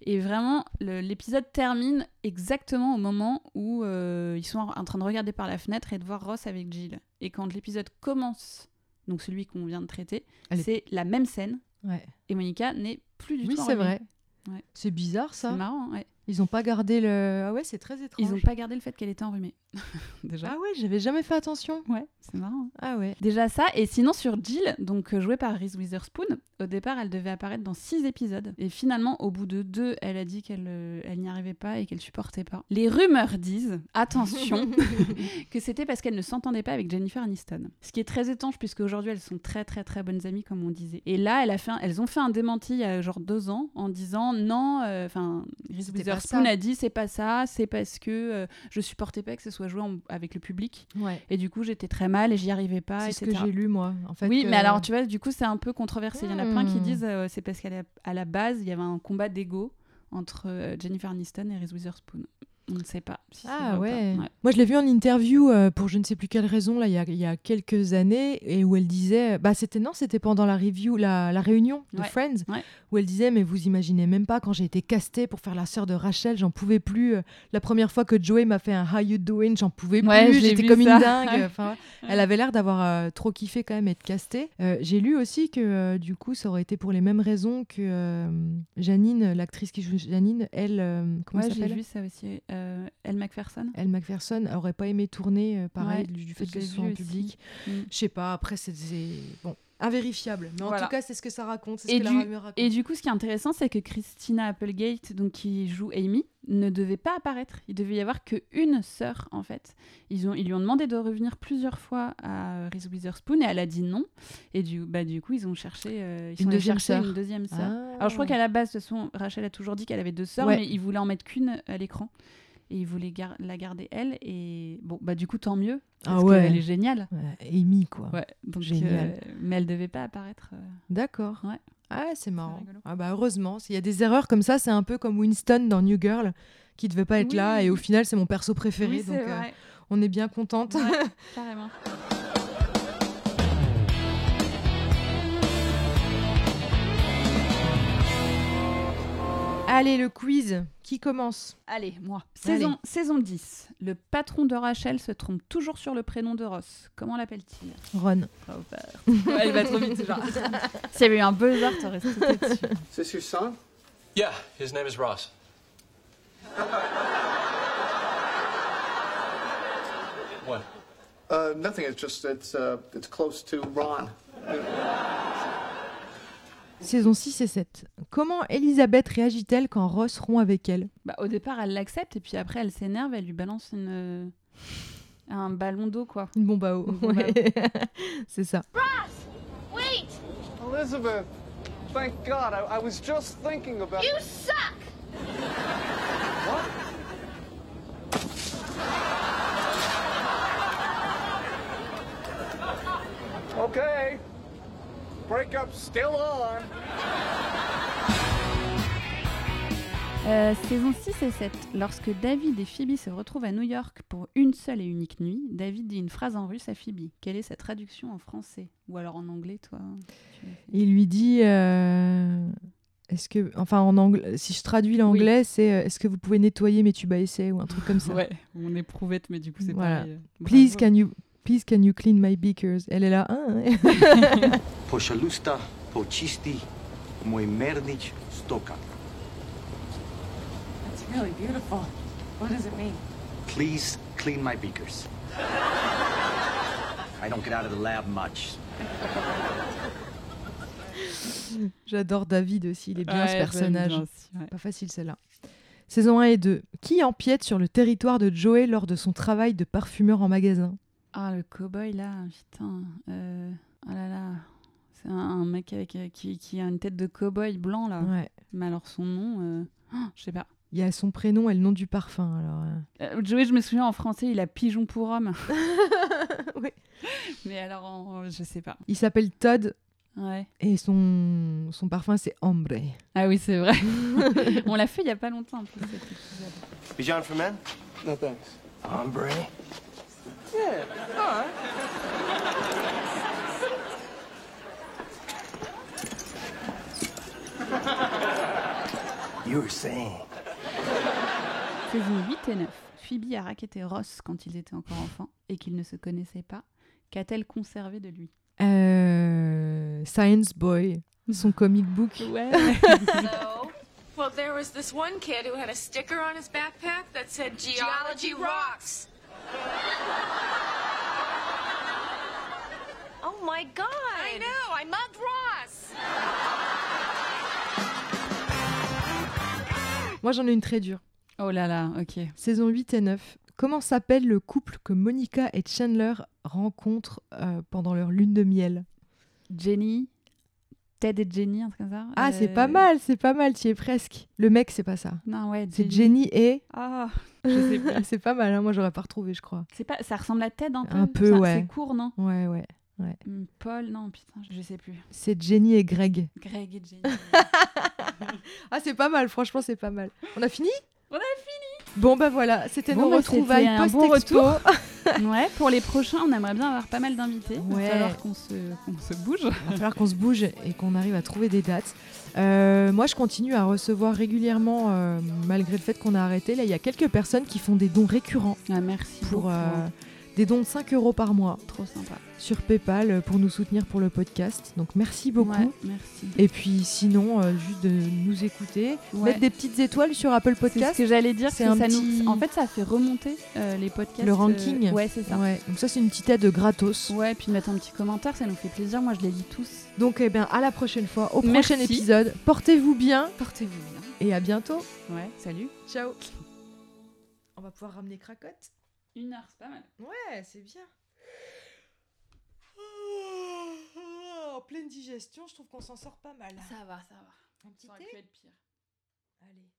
[0.00, 5.04] Et vraiment, l'épisode termine exactement au moment où euh, ils sont en en train de
[5.04, 6.98] regarder par la fenêtre et de voir Ross avec Jill.
[7.20, 8.70] Et quand l'épisode commence,
[9.06, 11.60] donc celui qu'on vient de traiter, c'est la même scène.
[11.82, 12.06] Ouais.
[12.30, 13.84] Et Monica n'est plus du Oui, tout c'est enrhumée.
[13.84, 14.00] vrai.
[14.48, 14.64] Ouais.
[14.72, 15.50] C'est bizarre, ça.
[15.50, 16.06] C'est marrant, ouais.
[16.26, 17.44] Ils ont pas gardé le.
[17.46, 18.26] Ah ouais, c'est très étrange.
[18.26, 19.54] Ils n'ont pas gardé le fait qu'elle était enrhumée.
[20.24, 20.48] Déjà.
[20.52, 21.82] Ah ouais, j'avais jamais fait attention.
[21.88, 22.68] Ouais, c'est marrant.
[22.80, 23.14] Ah ouais.
[23.20, 26.24] Déjà ça, et sinon sur Jill, donc euh, jouée par Reese Witherspoon,
[26.60, 28.54] au départ elle devait apparaître dans six épisodes.
[28.58, 31.78] Et finalement, au bout de deux, elle a dit qu'elle euh, elle n'y arrivait pas
[31.78, 32.64] et qu'elle supportait pas.
[32.70, 34.70] Les rumeurs disent, attention,
[35.50, 37.70] que c'était parce qu'elle ne s'entendait pas avec Jennifer Aniston.
[37.80, 40.62] Ce qui est très étrange puisque aujourd'hui elles sont très très très bonnes amies comme
[40.64, 41.02] on disait.
[41.06, 43.20] Et là, elle a fait un- elles ont fait un démenti il y a genre
[43.20, 47.66] deux ans en disant non, euh, enfin Reese Witherspoon a dit c'est pas ça, c'est
[47.66, 50.86] parce que euh, je supportais pas que ce soit joué en- avec le public.
[50.96, 51.20] Ouais.
[51.30, 53.00] Et du coup, j'étais très mal et j'y arrivais pas.
[53.00, 53.94] C'est ce que j'ai lu moi.
[54.08, 56.26] En fait, oui, que- mais alors tu vois, du coup, c'est un peu controversé.
[56.26, 56.82] Il y en a plein qui Hmm.
[56.82, 59.72] disent euh, c'est parce qu'à la, à la base, il y avait un combat d'ego
[60.10, 62.22] entre euh, Jennifer Aniston et Reese Witherspoon.
[62.70, 63.90] On ne sait pas si Ah ouais.
[63.90, 64.22] pas.
[64.22, 64.28] Ouais.
[64.42, 66.86] Moi, je l'ai vu en interview euh, pour je ne sais plus quelle raison là,
[66.86, 69.90] il y a, il y a quelques années, et où elle disait, bah c'était non,
[69.92, 72.06] c'était pendant la review, la, la réunion de Ouais.
[72.08, 72.62] Friends, Ouais.
[72.90, 75.66] où elle disait, mais vous imaginez même pas quand j'ai été castée pour faire la
[75.66, 77.16] sœur de Rachel, j'en pouvais plus.
[77.16, 80.40] euh, La première fois que Joey m'a fait un How you doing, j'en pouvais plus.
[80.40, 80.94] J'étais comme ça.
[80.96, 81.42] une dingue.
[81.44, 81.76] Enfin.
[82.08, 84.48] Elle avait l'air d'avoir euh, trop kiffé quand même être castée.
[84.60, 87.64] Euh, j'ai lu aussi que euh, du coup, ça aurait été pour les mêmes raisons
[87.64, 88.26] que euh,
[88.78, 91.76] Janine, l'actrice qui joue Janine, elle, euh, comment Ouais, elle j'ai s'appelle?
[91.76, 92.40] vu ça aussi.
[92.54, 93.66] Euh, Elle Macpherson.
[93.74, 96.84] Elle Macpherson aurait pas aimé tourner, euh, pareil, Ouais, du, du fait que ce soit
[96.84, 97.38] en public.
[97.66, 97.70] Mm.
[97.90, 98.72] Je sais pas, après, c'est
[99.42, 100.50] bon, invérifiable.
[100.58, 101.80] Mais en tout cas, c'est ce que ça raconte.
[101.80, 102.58] C'est ce Et que du, la rumeur raconte.
[102.58, 106.24] et du coup, ce qui est intéressant, c'est que Christina Applegate, donc qui joue Amy,
[106.46, 107.56] ne devait pas apparaître.
[107.68, 109.74] Il devait y avoir qu'une sœur, en fait.
[110.10, 113.58] Ils, ont, ils lui ont demandé de revenir plusieurs fois à Reese Witherspoon et elle
[113.58, 114.04] a dit non.
[114.52, 117.04] Et du, bah, du coup, ils ont cherché, euh, ils Une sont deuxième sœur.
[117.04, 117.58] une deuxième sœur.
[117.60, 117.94] Ah.
[117.96, 120.26] Alors, je crois qu'à la base, de façon, Rachel a toujours dit qu'elle avait deux
[120.26, 120.56] sœurs, Ouais.
[120.58, 122.10] mais ils voulaient en mettre qu'une à l'écran.
[122.70, 124.16] Et ils voulaient gar- la garder elle.
[124.22, 125.80] Et bon, bah, du coup, tant mieux.
[126.02, 126.42] Parce Ah ouais.
[126.42, 127.08] qu'elle est géniale.
[127.12, 128.10] Ouais, Amy, quoi.
[128.12, 128.92] Ouais, donc, Génial.
[128.92, 130.50] euh, mais elle devait pas apparaître.
[130.52, 130.56] euh,
[130.90, 131.40] D'accord.
[131.44, 131.58] Ouais.
[131.90, 132.62] Ah, c'est marrant.
[132.84, 135.66] Ah bah heureusement, s'il y a des erreurs comme ça, c'est un peu comme Winston
[135.68, 136.32] dans New Girl,
[136.76, 137.36] qui devait pas être Oui.
[137.36, 139.40] là, et au final, c'est mon perso préféré, Oui, donc euh,
[139.90, 140.74] on est bien contente.
[140.74, 140.80] Ouais,
[141.34, 141.68] carrément.
[149.66, 151.56] Allez, le quiz, qui commence?
[151.66, 152.22] Allez, moi.
[152.34, 152.76] Saison, Allez.
[152.84, 153.68] saison 10.
[153.80, 156.90] Le patron de Rachel se trompe toujours sur le prénom de Ross.
[156.96, 157.70] Comment l'appelle-t-il?
[158.00, 158.22] Ron.
[158.46, 158.92] Robert.
[159.26, 160.18] Ouais, il va trop vite, genre.
[160.92, 162.66] S'il y avait eu un buzzer, t'aurais sauté dessus.
[162.94, 163.54] This your son?
[164.14, 165.32] Yeah, his name is Ross.
[170.46, 170.60] What?
[171.30, 171.84] Uh, nothing.
[171.86, 174.10] It's just it's uh, it's close to Ron.
[176.84, 177.84] Saison 6 et 7.
[178.10, 180.88] Comment Elisabeth réagit-elle quand Ross rompt avec elle?
[181.04, 184.26] Bah, au départ, elle l'accepte et puis après, elle s'énerve, elle lui balance une, euh,
[185.30, 186.28] un ballon d'eau, quoi.
[186.36, 186.82] Une bombe à eau.
[186.84, 187.32] Bombe ouais.
[188.28, 188.62] c'est ça.
[189.74, 190.06] Wait!
[190.72, 191.24] Elizabeth,
[191.92, 192.52] thank God.
[192.52, 194.02] I, I was just thinking about.
[194.02, 194.74] You suck!
[203.56, 204.18] Okay.
[205.34, 206.62] Breakup still on.
[210.28, 211.52] Euh, saison 6 et 7.
[211.74, 215.40] Lorsque David et Phoebe se retrouvent à New York pour une seule et unique nuit,
[215.50, 217.08] David dit une phrase en russe à Phoebe.
[217.20, 218.68] Quelle est sa traduction en français?
[218.88, 219.80] Ou alors en anglais, toi?
[220.72, 222.48] Il lui dit euh,
[223.08, 223.50] Est-ce que.
[223.56, 226.92] Enfin, en anglais, si je traduis l'anglais, c'est euh, Est-ce que vous pouvez nettoyer mes
[226.92, 228.14] tubes à essai ou un truc comme ça?
[228.14, 230.02] Ouais, on est prouvette, mais du coup, c'est Voilà.
[230.02, 230.20] pareil.
[230.44, 231.10] Please can, you,
[231.44, 232.84] please, can you clean my beakers?
[232.90, 233.26] Elle est là.
[233.30, 233.76] Ah, ouais.
[234.90, 235.58] Poshalusta,
[235.92, 236.60] pochisti,
[237.24, 238.74] moj mernić stoka.
[240.88, 241.80] That's really beautiful.
[242.40, 242.92] What does it mean?
[243.46, 245.06] Please clean my beakers.
[247.22, 248.56] I don't get out of the lab much.
[251.86, 253.88] J'adore David aussi, il est bien Ouais, ce personnage.
[253.88, 254.46] bien aussi, ouais.
[254.46, 255.16] Pas facile celle-là.
[255.88, 256.62] Saison 1 et 2.
[256.80, 260.74] Qui empiète sur le territoire de Joey lors de son travail de parfumeur en magasin?
[261.16, 262.82] Ah, le cow-boy, là, putain.
[263.08, 263.50] Euh...
[263.86, 264.30] Oh là là.
[264.94, 268.00] C'est un, un mec avec, euh, qui, qui a une tête de cow-boy blanc, là.
[268.02, 268.28] Ouais.
[268.52, 270.46] Mais alors, son nom, euh, oh, je sais pas.
[270.72, 272.36] Il y a son prénom et le nom du parfum.
[272.38, 273.16] Alors, euh.
[273.18, 275.32] Euh, Joey, je me souviens en français, il a pigeon pour homme.
[276.56, 276.70] Oui.
[277.44, 278.76] Mais alors, en- je sais pas.
[278.88, 279.74] Il s'appelle Todd
[280.16, 280.46] Ouais.
[280.60, 282.76] et son, son parfum c'est Ombre.
[283.16, 283.72] Ah oui, c'est vrai.
[284.66, 285.64] On l'a fait il y a pas longtemps.
[286.96, 287.54] Bijan for men?
[288.06, 288.56] No thanks.
[288.84, 289.26] Hombre.
[290.54, 290.84] Yeah.
[291.18, 291.50] All right.
[299.46, 300.16] You were saying.
[301.92, 302.68] Saison 8 et 9.
[303.02, 306.62] Phoebe a raquetté Ross quand ils étaient encore enfants et qu'ils ne se connaissaient pas.
[307.10, 308.30] Qu'a-t-elle conservé de lui?
[308.60, 312.10] Euh, Science Boy, son comic book.
[312.30, 312.50] Ouais.
[312.50, 313.70] So,
[314.16, 317.58] well, there was this one kid who had a sticker on his backpack that said
[317.58, 319.08] Geology rocks.
[323.24, 323.86] Oh my god!
[323.86, 325.92] I know, I mugged Ross!
[330.22, 330.98] Moi j'en ai une très dure.
[331.38, 332.20] Oh là là, ok.
[332.36, 333.38] Saison 8 et 9.
[333.56, 336.14] Comment s'appelle le couple que Monica et Chandler
[336.44, 338.84] rencontrent euh, pendant leur lune de miel?
[339.56, 340.08] Jenny,
[341.00, 342.06] Ted et Jenny, un truc comme ça.
[342.16, 344.28] Ah, c'est Euh, pas mal, c'est pas mal, tu y es presque.
[344.38, 345.12] Le mec, c'est pas ça.
[345.26, 345.68] Non, ouais.
[345.70, 346.62] C'est Jenny et.
[346.72, 347.08] Ah.
[348.04, 349.64] c'est pas mal, hein, moi j'aurais pas retrouvé, je crois.
[349.74, 350.96] C'est pas, ça ressemble à Ted un peu.
[350.96, 351.60] Un peu, Ça- ouais.
[351.60, 352.64] C'est court, non Ouais, ouais,
[352.98, 353.16] ouais.
[353.26, 354.94] Hum, Paul, non, putain, je sais plus.
[355.10, 356.28] C'est Jenny et Greg.
[356.40, 357.02] Greg et Jenny.
[358.70, 360.10] Ah, c'est pas mal, franchement, c'est pas mal.
[360.36, 360.68] On a fini?
[361.10, 361.92] On a fini.
[361.96, 364.42] Bon, bah voilà, c'était Bon, nos bah, retrouvailles c'était un bon post-expo.
[364.42, 365.30] retour.
[365.32, 367.56] ouais, pour les prochains, on aimerait bien avoir pas mal d'invités.
[367.70, 367.84] Il Ouais.
[367.84, 368.54] va falloir qu'on se,
[368.86, 369.40] qu'on se bouge.
[369.42, 371.94] Il va falloir qu'on se bouge et qu'on arrive à trouver des dates.
[372.36, 376.54] Euh, moi, je continue à recevoir régulièrement, euh, malgré le fait qu'on a arrêté.
[376.54, 378.56] Là, il y a quelques personnes qui font des dons récurrents.
[378.70, 379.52] Ah, merci Pour euh,
[380.36, 382.14] des dons de 5 euros par mois Trop sympa.
[382.38, 384.72] sur PayPal euh, pour nous soutenir pour le podcast.
[384.76, 385.50] Donc, merci beaucoup.
[385.52, 386.26] Ouais, merci.
[386.38, 389.30] Et puis, sinon, euh, juste de nous écouter, Ouais.
[389.30, 390.92] mettre des petites étoiles sur Apple C'est Podcast.
[390.94, 391.50] ce que j'allais dire.
[391.52, 392.28] C'est ça petit- nous...
[392.28, 394.24] En fait, ça fait remonter euh, les podcasts.
[394.24, 394.90] le euh, ranking.
[394.92, 395.36] Ouais, c'est ça.
[395.38, 397.10] Ouais, donc ça, c'est une petite aide gratos.
[397.10, 399.00] Ouais, puis mettre un petit commentaire, ça nous fait plaisir.
[399.02, 399.68] Moi, je les lis tous.
[399.98, 401.68] Donc, eh bien, à la prochaine fois, au Merci.
[401.74, 402.34] prochain épisode.
[402.44, 404.26] Portez-vous bien Portez-vous bien.
[404.28, 404.78] et à bientôt.
[405.10, 405.68] Ouais, salut.
[405.88, 406.10] Ciao.
[407.56, 408.73] On va pouvoir ramener Cracotte.
[409.14, 409.84] Une heure, c'est pas mal.
[409.98, 410.86] Ouais, c'est bien.
[414.52, 416.54] En pleine digestion, je trouve qu'on s'en sort pas mal.
[416.68, 417.34] Ça va, ça va.
[417.64, 418.52] Un petit Ça aurait thé pu être pire.
[419.42, 419.73] Allez.